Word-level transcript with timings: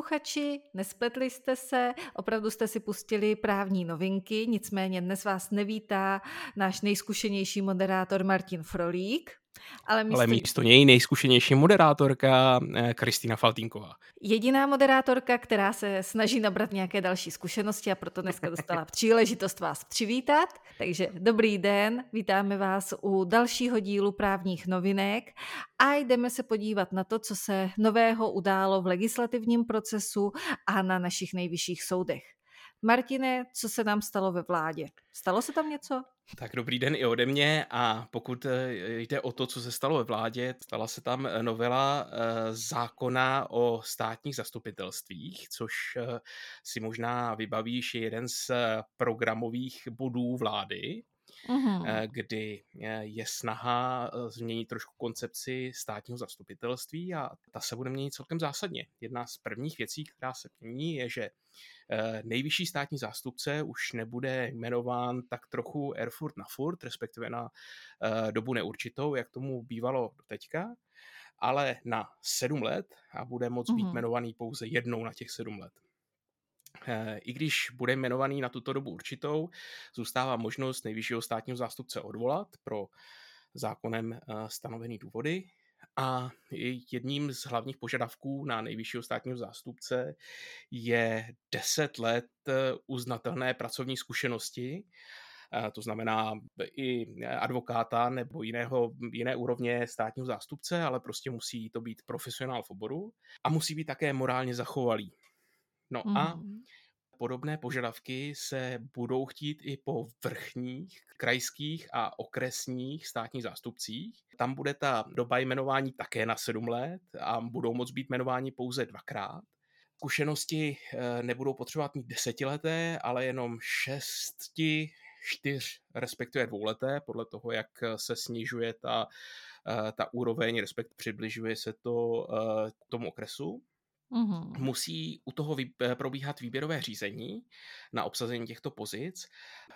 posluchači, 0.00 0.60
nespletli 0.74 1.30
jste 1.30 1.56
se, 1.56 1.94
opravdu 2.14 2.50
jste 2.50 2.68
si 2.68 2.80
pustili 2.80 3.36
právní 3.36 3.84
novinky, 3.84 4.46
nicméně 4.46 5.00
dnes 5.00 5.24
vás 5.24 5.50
nevítá 5.50 6.20
náš 6.56 6.80
nejzkušenější 6.80 7.62
moderátor 7.62 8.24
Martin 8.24 8.62
Frolík. 8.62 9.39
Ale 9.84 10.04
místo, 10.04 10.16
ale 10.16 10.26
místo 10.26 10.62
něj 10.62 10.84
nejzkušenější 10.84 11.54
moderátorka 11.54 12.60
eh, 12.74 12.94
Kristýna 12.94 13.36
Faltínková. 13.36 13.92
Jediná 14.22 14.66
moderátorka, 14.66 15.38
která 15.38 15.72
se 15.72 16.02
snaží 16.02 16.40
nabrat 16.40 16.72
nějaké 16.72 17.00
další 17.00 17.30
zkušenosti 17.30 17.90
a 17.90 17.94
proto 17.94 18.22
dneska 18.22 18.50
dostala 18.50 18.84
příležitost 18.92 19.60
vás 19.60 19.84
přivítat. 19.84 20.48
Takže 20.78 21.08
dobrý 21.12 21.58
den, 21.58 22.04
vítáme 22.12 22.56
vás 22.56 22.94
u 23.02 23.24
dalšího 23.24 23.80
dílu 23.80 24.12
právních 24.12 24.66
novinek 24.66 25.24
a 25.78 25.94
jdeme 25.94 26.30
se 26.30 26.42
podívat 26.42 26.92
na 26.92 27.04
to, 27.04 27.18
co 27.18 27.36
se 27.36 27.70
nového 27.78 28.32
událo 28.32 28.82
v 28.82 28.86
legislativním 28.86 29.64
procesu 29.64 30.32
a 30.66 30.82
na 30.82 30.98
našich 30.98 31.34
nejvyšších 31.34 31.82
soudech. 31.82 32.22
Martine, 32.82 33.44
co 33.54 33.68
se 33.68 33.84
nám 33.84 34.02
stalo 34.02 34.32
ve 34.32 34.42
vládě? 34.42 34.86
Stalo 35.12 35.42
se 35.42 35.52
tam 35.52 35.70
něco? 35.70 36.02
Tak 36.36 36.56
dobrý 36.56 36.78
den 36.78 36.94
i 36.94 37.06
ode 37.06 37.26
mě 37.26 37.66
a 37.70 38.08
pokud 38.10 38.44
eh, 38.46 38.74
jde 39.00 39.20
o 39.20 39.32
to, 39.32 39.46
co 39.46 39.60
se 39.60 39.72
stalo 39.72 39.98
ve 39.98 40.04
vládě, 40.04 40.54
stala 40.62 40.86
se 40.86 41.00
tam 41.00 41.26
eh, 41.26 41.42
novela 41.42 42.06
eh, 42.10 42.16
zákona 42.50 43.50
o 43.50 43.82
státních 43.82 44.36
zastupitelstvích, 44.36 45.48
což 45.48 45.72
si 46.64 46.80
možná 46.80 47.34
vybavíš 47.34 47.94
je 47.94 48.00
jeden 48.00 48.28
z 48.28 48.50
programových 48.96 49.88
bodů 49.90 50.36
vlády, 50.36 51.02
uh-huh. 51.48 52.08
kdy 52.10 52.64
je 53.00 53.24
snaha 53.26 54.10
změnit 54.28 54.68
trošku 54.68 54.94
koncepci 54.96 55.72
státního 55.74 56.18
zastupitelství 56.18 57.14
a 57.14 57.30
ta 57.50 57.60
se 57.60 57.76
bude 57.76 57.90
měnit 57.90 58.14
celkem 58.14 58.40
zásadně. 58.40 58.86
Jedna 59.00 59.26
z 59.26 59.38
prvních 59.38 59.78
věcí, 59.78 60.04
která 60.04 60.32
se 60.34 60.48
mění, 60.60 60.94
je, 60.94 61.08
že 61.08 61.30
Eh, 61.92 62.22
nejvyšší 62.24 62.66
státní 62.66 62.98
zástupce 62.98 63.62
už 63.62 63.92
nebude 63.92 64.48
jmenován 64.52 65.22
tak 65.22 65.46
trochu 65.46 65.92
Erfurt 65.96 66.36
na 66.36 66.44
furt, 66.50 66.84
respektive 66.84 67.30
na 67.30 67.48
eh, 68.02 68.32
dobu 68.32 68.54
neurčitou, 68.54 69.14
jak 69.14 69.30
tomu 69.30 69.62
bývalo 69.62 70.12
do 70.16 70.22
teďka, 70.26 70.74
ale 71.38 71.76
na 71.84 72.08
sedm 72.22 72.62
let 72.62 72.94
a 73.14 73.24
bude 73.24 73.50
moct 73.50 73.70
být 73.70 73.82
mm-hmm. 73.82 73.90
jmenovaný 73.90 74.34
pouze 74.34 74.66
jednou 74.66 75.04
na 75.04 75.12
těch 75.12 75.30
sedm 75.30 75.58
let. 75.58 75.72
Eh, 76.86 77.18
I 77.18 77.32
když 77.32 77.70
bude 77.74 77.92
jmenovaný 77.92 78.40
na 78.40 78.48
tuto 78.48 78.72
dobu 78.72 78.90
určitou, 78.90 79.48
zůstává 79.94 80.36
možnost 80.36 80.84
nejvyššího 80.84 81.22
státního 81.22 81.56
zástupce 81.56 82.00
odvolat 82.00 82.48
pro 82.64 82.86
zákonem 83.54 84.20
stanovený 84.46 84.98
důvody. 84.98 85.44
A 85.96 86.30
jedním 86.92 87.32
z 87.32 87.46
hlavních 87.46 87.76
požadavků 87.76 88.44
na 88.44 88.62
nejvyššího 88.62 89.02
státního 89.02 89.38
zástupce 89.38 90.14
je 90.70 91.34
10 91.52 91.98
let 91.98 92.26
eh, 92.48 92.52
uznatelné 92.86 93.54
pracovní 93.54 93.96
zkušenosti, 93.96 94.84
to 95.74 95.82
znamená 95.82 96.32
i 96.76 97.06
advokáta 97.24 98.10
nebo 98.10 98.42
jiného, 98.42 98.92
jiné 99.12 99.36
úrovně 99.36 99.86
státního 99.86 100.26
zástupce, 100.26 100.82
ale 100.82 101.00
prostě 101.00 101.30
musí 101.30 101.70
to 101.70 101.80
být 101.80 102.02
profesionál 102.06 102.62
v 102.62 102.70
oboru 102.70 103.12
a 103.44 103.48
musí 103.48 103.74
být 103.74 103.84
také 103.84 104.12
morálně 104.12 104.54
zachovalý. 104.54 105.14
No 105.90 106.02
mm. 106.06 106.16
a 106.16 106.34
mhm 106.34 106.62
podobné 107.20 107.58
požadavky 107.58 108.32
se 108.36 108.78
budou 108.94 109.26
chtít 109.26 109.58
i 109.62 109.76
po 109.76 110.06
vrchních, 110.24 111.00
krajských 111.16 111.88
a 111.92 112.18
okresních 112.18 113.06
státních 113.06 113.42
zástupcích. 113.42 114.22
Tam 114.38 114.54
bude 114.54 114.74
ta 114.74 115.04
doba 115.14 115.38
jmenování 115.38 115.92
také 115.92 116.26
na 116.26 116.36
sedm 116.36 116.68
let 116.68 117.02
a 117.20 117.40
budou 117.40 117.74
moct 117.74 117.90
být 117.90 118.06
jmenováni 118.10 118.52
pouze 118.52 118.86
dvakrát. 118.86 119.40
Zkušenosti 119.96 120.76
eh, 120.94 121.22
nebudou 121.22 121.54
potřebovat 121.54 121.94
mít 121.94 122.06
desetileté, 122.06 122.98
ale 122.98 123.24
jenom 123.24 123.58
šesti, 123.60 124.90
čtyř, 125.22 125.80
respektive 125.94 126.46
dvouleté, 126.46 127.00
podle 127.00 127.26
toho, 127.26 127.52
jak 127.52 127.68
se 127.96 128.16
snižuje 128.16 128.74
ta, 128.74 129.06
eh, 129.68 129.92
ta 129.92 130.14
úroveň, 130.14 130.60
respektive 130.60 130.96
přibližuje 130.96 131.56
se 131.56 131.72
to 131.72 132.26
eh, 132.32 132.70
k 132.70 132.90
tomu 132.90 133.08
okresu. 133.08 133.62
Uhum. 134.10 134.52
Musí 134.58 135.22
u 135.24 135.32
toho 135.32 135.54
vý, 135.54 135.74
eh, 135.82 135.94
probíhat 135.94 136.40
výběrové 136.40 136.82
řízení 136.82 137.44
na 137.92 138.04
obsazení 138.04 138.46
těchto 138.46 138.70
pozic. 138.70 139.28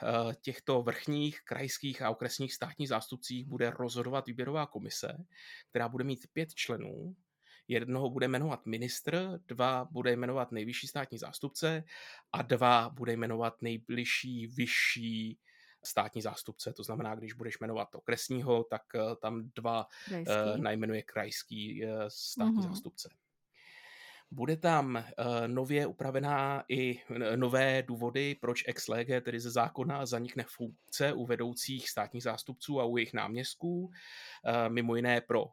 Eh, 0.03 0.35
těchto 0.41 0.83
vrchních, 0.83 1.41
krajských 1.45 2.03
a 2.03 2.11
okresních 2.11 2.55
státních 2.55 2.89
zástupcích 2.89 3.47
bude 3.47 3.71
rozhodovat 3.71 4.27
výběrová 4.27 4.67
komise, 4.67 5.25
která 5.71 5.89
bude 5.89 6.05
mít 6.05 6.27
pět 6.33 6.55
členů. 6.55 7.17
Jednoho 7.69 8.11
bude 8.11 8.29
jmenovat 8.29 8.67
ministr, 8.67 9.41
dva 9.47 9.89
bude 9.91 10.13
jmenovat 10.13 10.53
nejvyšší 10.53 10.87
státní 10.87 11.19
zástupce 11.19 11.85
a 12.33 12.43
dva 12.43 12.89
bude 12.91 13.13
jmenovat 13.13 13.63
nejbližší 13.63 14.47
vyšší 14.47 15.39
státní 15.85 16.23
zástupce. 16.23 16.73
To 16.73 16.83
znamená, 16.83 17.15
když 17.15 17.33
budeš 17.33 17.59
jmenovat 17.61 17.95
okresního, 17.95 18.65
tak 18.65 18.83
eh, 18.95 19.17
tam 19.17 19.51
dva 19.55 19.87
krajský. 20.09 20.33
najmenuje 20.57 21.03
krajský 21.03 21.85
státní 22.09 22.53
uhum. 22.53 22.63
zástupce. 22.63 23.09
Bude 24.35 24.57
tam 24.57 24.97
uh, 24.97 25.25
nově 25.47 25.87
upravená 25.87 26.65
i 26.69 27.01
nové 27.37 27.83
důvody, 27.83 28.37
proč 28.41 28.65
ex 28.67 28.89
lege, 28.89 29.21
tedy 29.21 29.41
ze 29.41 29.51
zákona, 29.51 30.07
zanikne 30.07 30.45
funkce 30.49 31.13
u 31.13 31.27
vedoucích 31.27 31.91
státních 31.91 32.23
zástupců 32.23 32.81
a 32.81 32.85
u 32.85 32.97
jejich 32.97 33.13
náměstků, 33.13 33.85
uh, 33.85 33.93
mimo 34.69 34.97
jiné 34.97 35.21
pro 35.21 35.45
uh, 35.45 35.51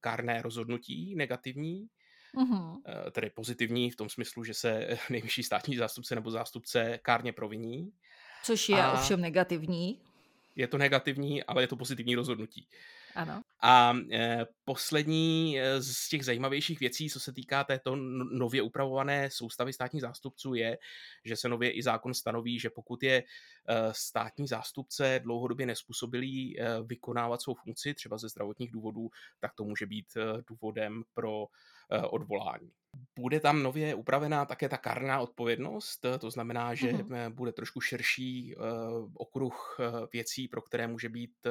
kárné 0.00 0.42
rozhodnutí 0.42 1.14
negativní, 1.16 1.88
uh-huh. 2.36 2.70
uh, 2.70 2.80
tedy 3.12 3.30
pozitivní 3.30 3.90
v 3.90 3.96
tom 3.96 4.08
smyslu, 4.08 4.44
že 4.44 4.54
se 4.54 4.98
nejvyšší 5.10 5.42
státní 5.42 5.76
zástupce 5.76 6.14
nebo 6.14 6.30
zástupce 6.30 6.98
kárně 7.02 7.32
proviní. 7.32 7.92
Což 8.42 8.68
je 8.68 8.82
a 8.82 8.92
ovšem 8.92 9.20
negativní. 9.20 10.00
Je 10.56 10.68
to 10.68 10.78
negativní, 10.78 11.42
ale 11.42 11.62
je 11.62 11.66
to 11.66 11.76
pozitivní 11.76 12.14
rozhodnutí. 12.14 12.66
Ano. 13.14 13.42
A 13.62 13.94
e, 14.12 14.46
poslední 14.64 15.60
e, 15.60 15.82
z 15.82 16.08
těch 16.08 16.24
zajímavějších 16.24 16.80
věcí, 16.80 17.10
co 17.10 17.20
se 17.20 17.32
týká 17.32 17.64
této 17.64 17.96
nově 18.32 18.62
upravované 18.62 19.30
soustavy 19.30 19.72
státních 19.72 20.02
zástupců, 20.02 20.54
je, 20.54 20.78
že 21.24 21.36
se 21.36 21.48
nově 21.48 21.70
i 21.70 21.82
zákon 21.82 22.14
stanoví, 22.14 22.58
že 22.58 22.70
pokud 22.70 23.02
je 23.02 23.16
e, 23.16 23.24
státní 23.92 24.46
zástupce 24.46 25.20
dlouhodobě 25.22 25.66
nespůsobilý 25.66 26.56
vykonávat 26.86 27.42
svou 27.42 27.54
funkci, 27.54 27.94
třeba 27.94 28.18
ze 28.18 28.28
zdravotních 28.28 28.70
důvodů, 28.70 29.10
tak 29.40 29.54
to 29.54 29.64
může 29.64 29.86
být 29.86 30.06
důvodem 30.46 31.02
pro 31.14 31.46
odvolání. 32.10 32.72
Bude 33.18 33.40
tam 33.40 33.62
nově 33.62 33.94
upravená 33.94 34.44
také 34.44 34.68
ta 34.68 34.76
karná 34.76 35.20
odpovědnost, 35.20 36.06
to 36.20 36.30
znamená, 36.30 36.74
že 36.74 36.92
mm-hmm. 36.92 37.32
bude 37.32 37.52
trošku 37.52 37.80
širší 37.80 38.56
uh, 38.56 38.62
okruh 39.14 39.76
uh, 39.78 40.06
věcí, 40.12 40.48
pro 40.48 40.62
které 40.62 40.86
může 40.86 41.08
být 41.08 41.46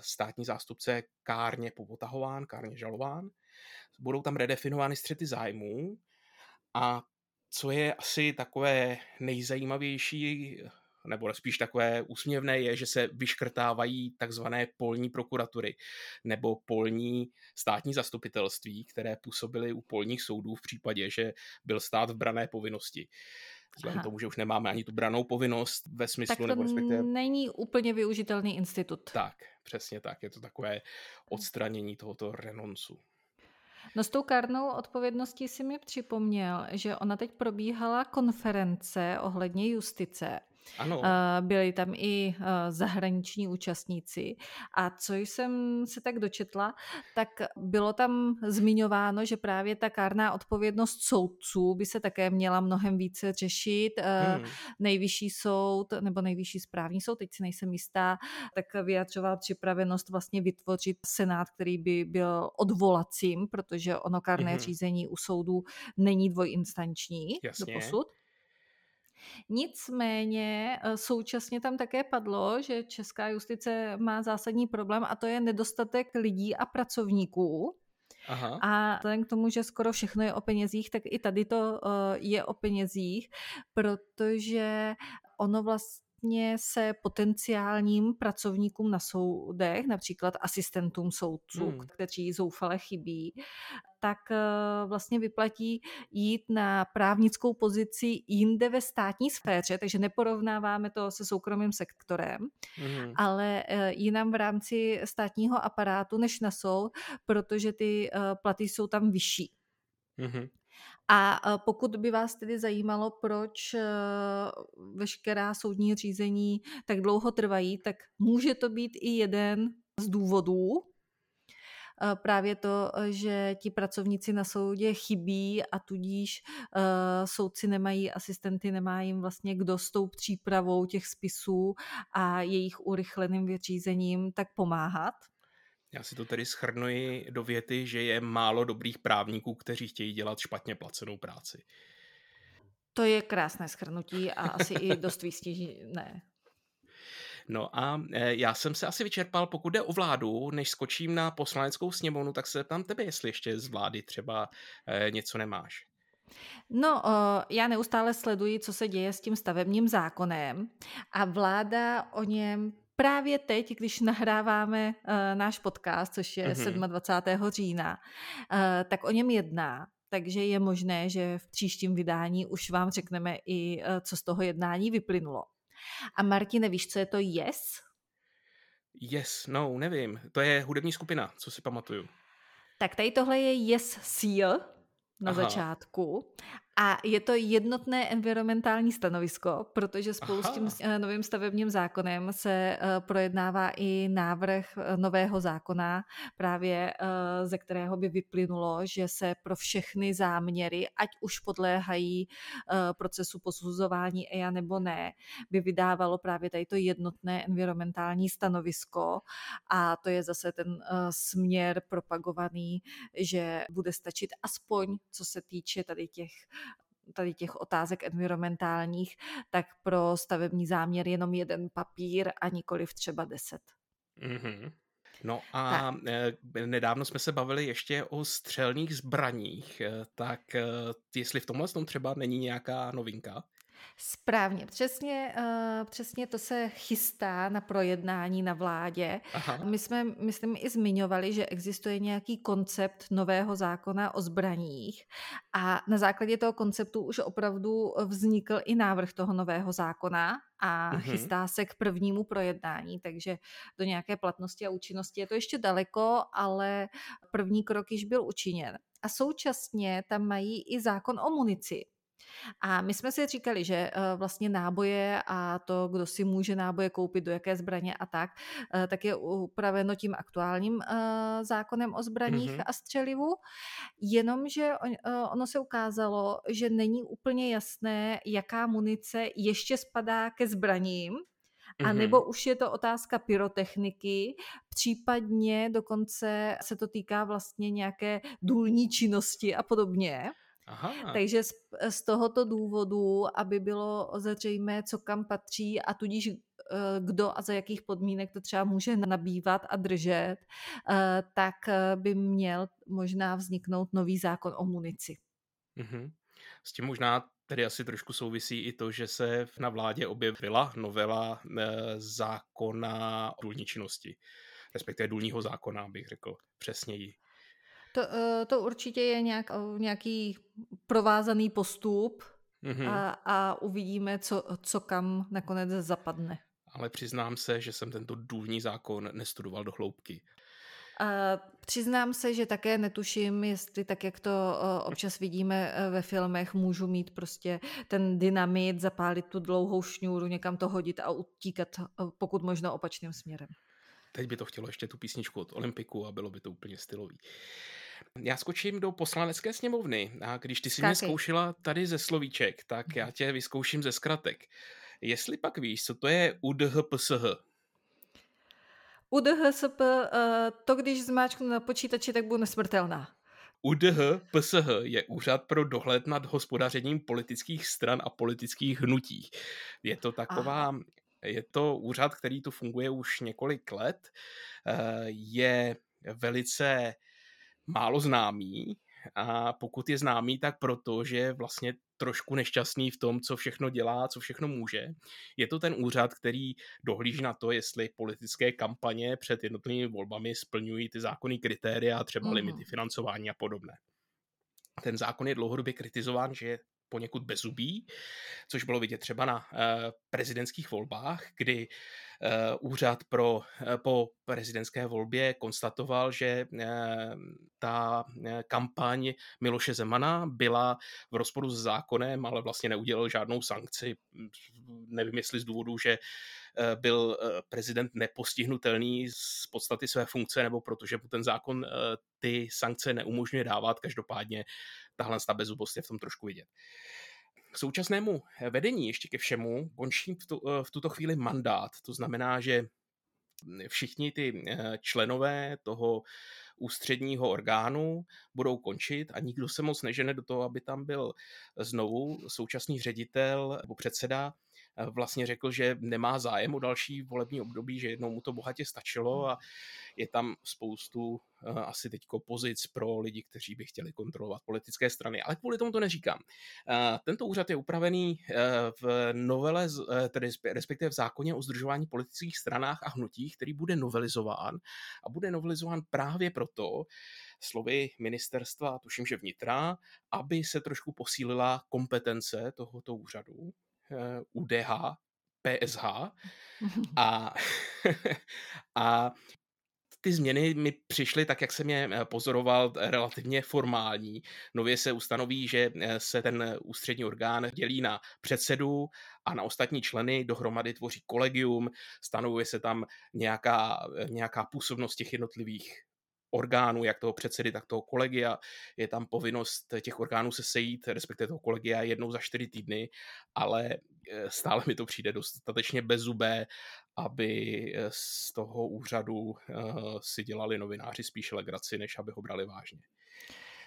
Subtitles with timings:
[0.00, 3.30] státní zástupce kárně popotahován, kárně žalován.
[3.98, 5.98] Budou tam redefinovány střety zájmů
[6.74, 7.02] a
[7.50, 10.58] co je asi takové nejzajímavější
[11.06, 15.76] nebo spíš takové úsměvné je, že se vyškrtávají takzvané polní prokuratury
[16.24, 21.32] nebo polní státní zastupitelství, které působily u polních soudů v případě, že
[21.64, 23.08] byl stát v brané povinnosti.
[23.76, 27.02] Vzhledem tomu, že už nemáme ani tu branou povinnost ve smyslu, tak to nebo respektive...
[27.02, 29.10] není úplně využitelný institut.
[29.12, 30.22] Tak, přesně tak.
[30.22, 30.80] Je to takové
[31.30, 33.00] odstranění tohoto renoncu.
[33.96, 40.40] No s tou kárnou odpovědností si mi připomněl, že ona teď probíhala konference ohledně justice
[40.78, 41.02] ano.
[41.40, 42.34] Byli tam i
[42.68, 44.36] zahraniční účastníci.
[44.76, 46.74] A co jsem se tak dočetla,
[47.14, 52.98] tak bylo tam zmiňováno, že právě ta kárná odpovědnost soudců by se také měla mnohem
[52.98, 53.92] více řešit.
[54.00, 54.44] Hmm.
[54.78, 58.18] Nejvyšší soud nebo nejvyšší správní soud, teď si nejsem jistá,
[58.54, 64.60] tak vyjadřoval připravenost vlastně vytvořit senát, který by byl odvolacím, protože ono kárné hmm.
[64.60, 65.62] řízení u soudů
[65.96, 67.28] není dvojinstanční
[67.60, 68.06] do posud.
[69.48, 75.40] Nicméně eh, současně tam také padlo, že česká justice má zásadní problém a to je
[75.40, 77.76] nedostatek lidí a pracovníků.
[78.28, 78.58] Aha.
[78.62, 81.78] A vzhledem k tomu, že skoro všechno je o penězích, tak i tady to uh,
[82.16, 83.28] je o penězích,
[83.74, 84.94] protože
[85.38, 86.11] ono vlastně
[86.56, 91.86] se potenciálním pracovníkům na soudech, například asistentům soudců, hmm.
[91.86, 93.34] kteří zoufale chybí,
[94.00, 94.36] tak eh,
[94.86, 95.80] vlastně vyplatí
[96.10, 102.38] jít na právnickou pozici jinde ve státní sféře, takže neporovnáváme to se soukromým sektorem,
[102.78, 103.12] mm.
[103.16, 106.92] ale eh, jinam v rámci státního aparátu než na soud,
[107.26, 109.52] protože ty eh, platy jsou tam vyšší.
[110.18, 110.48] Mm-hmm.
[111.14, 113.74] A pokud by vás tedy zajímalo, proč
[114.94, 119.68] veškerá soudní řízení tak dlouho trvají, tak může to být i jeden
[120.00, 120.68] z důvodů,
[122.14, 126.42] právě to, že ti pracovníci na soudě chybí a tudíž
[127.24, 131.74] soudci nemají asistenty, nemá jim vlastně kdo s tou přípravou těch spisů
[132.12, 135.14] a jejich urychleným vyřízením tak pomáhat.
[135.92, 140.38] Já si to tedy schrnuji do věty, že je málo dobrých právníků, kteří chtějí dělat
[140.38, 141.64] špatně placenou práci.
[142.94, 146.22] To je krásné schrnutí a asi i dost výstižné.
[147.48, 151.30] No a e, já jsem se asi vyčerpal, pokud jde o vládu, než skočím na
[151.30, 154.48] poslaneckou sněmovnu, tak se tam tebe, jestli ještě z vlády třeba
[154.86, 155.86] e, něco nemáš.
[156.70, 157.02] No,
[157.50, 160.70] já neustále sleduji, co se děje s tím stavebním zákonem
[161.12, 162.72] a vláda o něm
[163.02, 166.88] právě teď, když nahráváme uh, náš podcast, což je mm-hmm.
[166.88, 167.50] 27.
[167.50, 167.98] října,
[168.52, 168.58] uh,
[168.88, 169.86] tak o něm jedná.
[170.08, 174.42] Takže je možné, že v příštím vydání už vám řekneme i, uh, co z toho
[174.42, 175.42] jednání vyplynulo.
[176.14, 177.80] A Martine, víš, co je to Yes?
[179.00, 180.20] Yes, no, nevím.
[180.32, 182.08] To je hudební skupina, co si pamatuju.
[182.78, 184.60] Tak tady tohle je Yes Seal
[185.20, 185.42] na Aha.
[185.42, 186.34] začátku
[186.76, 190.50] a je to jednotné environmentální stanovisko, protože spolu Aha.
[190.50, 196.04] s tím eh, novým stavebním zákonem se eh, projednává i návrh eh, nového zákona,
[196.36, 196.94] právě
[197.44, 202.28] ze kterého by vyplynulo, že se pro všechny záměry, ať už podléhají
[202.98, 205.12] procesu posuzování EIA nebo ne,
[205.50, 209.20] by vydávalo právě tady to jednotné environmentální stanovisko
[209.70, 210.78] a to je zase ten
[211.10, 212.82] směr propagovaný,
[213.14, 216.30] že bude stačit aspoň, co se týče tady těch
[217.14, 219.16] tady těch otázek environmentálních,
[219.50, 223.62] tak pro stavební záměr jenom jeden papír a nikoliv třeba deset.
[224.18, 224.72] Mm-hmm.
[225.24, 226.00] No a tak.
[226.56, 230.64] Eh, nedávno jsme se bavili ještě o střelných zbraních, eh, tak eh,
[231.16, 233.44] jestli v tomhle tom třeba není nějaká novinka?
[233.96, 239.20] Správně, přesně, uh, přesně to se chystá na projednání na vládě.
[239.34, 239.58] Aha.
[239.64, 245.04] My jsme, myslím, i zmiňovali, že existuje nějaký koncept nového zákona o zbraních
[245.52, 251.00] a na základě toho konceptu už opravdu vznikl i návrh toho nového zákona a uh-huh.
[251.00, 253.36] chystá se k prvnímu projednání, takže
[253.78, 256.88] do nějaké platnosti a účinnosti je to ještě daleko, ale
[257.30, 258.78] první krok již byl učiněn.
[259.02, 261.84] A současně tam mají i zákon o munici,
[262.60, 266.90] a my jsme si říkali, že eh, vlastně náboje a to, kdo si může náboje
[266.90, 268.30] koupit, do jaké zbraně a tak,
[268.74, 272.64] eh, tak je upraveno tím aktuálním eh, zákonem o zbraních mm-hmm.
[272.66, 273.34] a střelivu.
[274.00, 274.72] Jenomže
[275.32, 281.14] ono se ukázalo, že není úplně jasné, jaká munice ještě spadá ke zbraním,
[281.84, 284.34] a nebo už je to otázka pyrotechniky,
[284.68, 290.30] případně dokonce se to týká vlastně nějaké důlní činnosti a podobně.
[290.66, 291.12] Aha.
[291.12, 291.52] Takže z,
[291.88, 296.36] z tohoto důvodu, aby bylo zřejmé, co kam patří a tudíž eh,
[297.00, 300.36] kdo a za jakých podmínek to třeba může nabývat a držet,
[300.90, 305.18] eh, tak eh, by měl možná vzniknout nový zákon o munici.
[305.76, 306.12] Mhm.
[306.64, 311.40] S tím možná tedy asi trošku souvisí i to, že se na vládě objevila novela
[311.96, 314.16] zákona o důlní činnosti,
[314.74, 317.14] respektive důlního zákona, bych řekl přesněji.
[317.92, 320.38] To, eh, to určitě je nějak, eh, nějaký
[320.86, 322.22] provázaný postup
[322.64, 322.88] mm-hmm.
[322.88, 326.38] a, a uvidíme, co, co kam nakonec zapadne.
[326.72, 330.22] Ale přiznám se, že jsem tento důlní zákon nestudoval do hloubky.
[331.00, 336.54] A přiznám se, že také netuším, jestli tak, jak to eh, občas vidíme ve filmech,
[336.54, 341.68] můžu mít prostě ten dynamit, zapálit tu dlouhou šňůru, někam to hodit a utíkat
[342.18, 343.48] pokud možno opačným směrem.
[344.12, 347.18] Teď by to chtělo ještě tu písničku od Olympiku a bylo by to úplně stylový.
[348.18, 352.96] Já skočím do poslanecké sněmovny a když ty si mě zkoušela tady ze slovíček, tak
[352.96, 354.44] já tě vyzkouším ze zkratek.
[355.00, 357.24] Jestli pak víš, co to je UDHPSH?
[359.10, 363.08] UDHSP, eh, to když zmáčknu na počítači, tak budu nesmrtelná.
[363.62, 369.30] UDHPSH je úřad pro dohled nad hospodařením politických stran a politických hnutí.
[369.82, 370.80] Je to taková, Aha.
[371.24, 374.08] je to úřad, který tu funguje už několik let,
[374.66, 375.76] eh, je
[376.14, 376.94] velice
[377.66, 378.76] málo známý
[379.14, 383.70] a pokud je známý, tak proto, že je vlastně trošku nešťastný v tom, co všechno
[383.70, 384.88] dělá, co všechno může.
[385.36, 386.52] Je to ten úřad, který
[386.84, 392.34] dohlíží na to, jestli politické kampaně před jednotlivými volbami splňují ty zákonní kritéria, třeba mm.
[392.34, 393.72] limity financování a podobné.
[394.82, 396.58] Ten zákon je dlouhodobě kritizován, že je
[396.92, 397.86] poněkud bezubý,
[398.48, 399.60] což bylo vidět třeba na uh,
[400.10, 401.68] prezidentských volbách, kdy
[402.60, 403.42] uh, úřad pro, uh,
[403.76, 406.46] po prezidentské volbě konstatoval, že
[407.58, 408.04] ta
[408.46, 410.78] kampaň Miloše Zemana byla
[411.10, 413.96] v rozporu s zákonem, ale vlastně neudělal žádnou sankci.
[414.88, 415.98] Nevím, jestli z důvodu, že
[416.74, 417.18] byl
[417.48, 421.66] prezident nepostihnutelný z podstaty své funkce, nebo protože ten zákon
[422.20, 423.80] ty sankce neumožňuje dávat.
[423.80, 424.44] Každopádně
[424.96, 426.46] tahle ta bezubost je v tom trošku vidět.
[427.52, 431.70] K současnému vedení ještě ke všemu končí v, tu, v tuto chvíli mandát.
[431.86, 432.68] To znamená, že
[433.68, 436.02] všichni ty eh, členové toho
[436.56, 441.12] ústředního orgánu budou končit a nikdo se moc nežene do toho, aby tam byl
[441.56, 444.51] znovu současný ředitel nebo předseda Eh,
[444.90, 449.28] vlastně řekl, že nemá zájem o další volební období, že jednou mu to bohatě stačilo
[449.28, 449.38] a
[449.96, 455.22] je tam spoustu eh, asi teďko pozic pro lidi, kteří by chtěli kontrolovat politické strany.
[455.22, 456.18] Ale kvůli tomu to neříkám.
[456.68, 458.18] Eh, tento úřad je upravený
[458.82, 459.68] v novele,
[460.08, 464.58] tedy respektive v zákoně o združování politických stranách a hnutích, který bude novelizován
[465.06, 466.84] a bude novelizován právě proto,
[467.42, 469.78] slovy ministerstva, tuším, že vnitra,
[470.10, 473.52] aby se trošku posílila kompetence tohoto úřadu,
[474.32, 474.70] UDH,
[475.46, 475.84] eh, PSH
[476.96, 477.34] a,
[478.74, 479.12] a
[480.00, 484.22] ty změny mi přišly tak, jak jsem je eh, pozoroval, relativně formální.
[484.54, 488.86] Nově se ustanoví, že eh, se ten ústřední orgán dělí na předsedu
[489.24, 491.70] a na ostatní členy, dohromady tvoří kolegium,
[492.02, 492.84] stanovuje se tam
[493.14, 495.82] nějaká, nějaká působnost těch jednotlivých
[496.32, 498.38] orgánů, jak toho předsedy, tak toho kolegia.
[498.76, 502.88] Je tam povinnost těch orgánů se sejít, respektive toho kolegia jednou za čtyři týdny,
[503.34, 503.70] ale
[504.10, 506.46] eh, stále mi to přijde dostatečně bezubé,
[506.96, 507.32] aby
[507.76, 509.54] eh, z toho úřadu eh,
[510.00, 512.80] si dělali novináři spíš legraci, než aby ho brali vážně.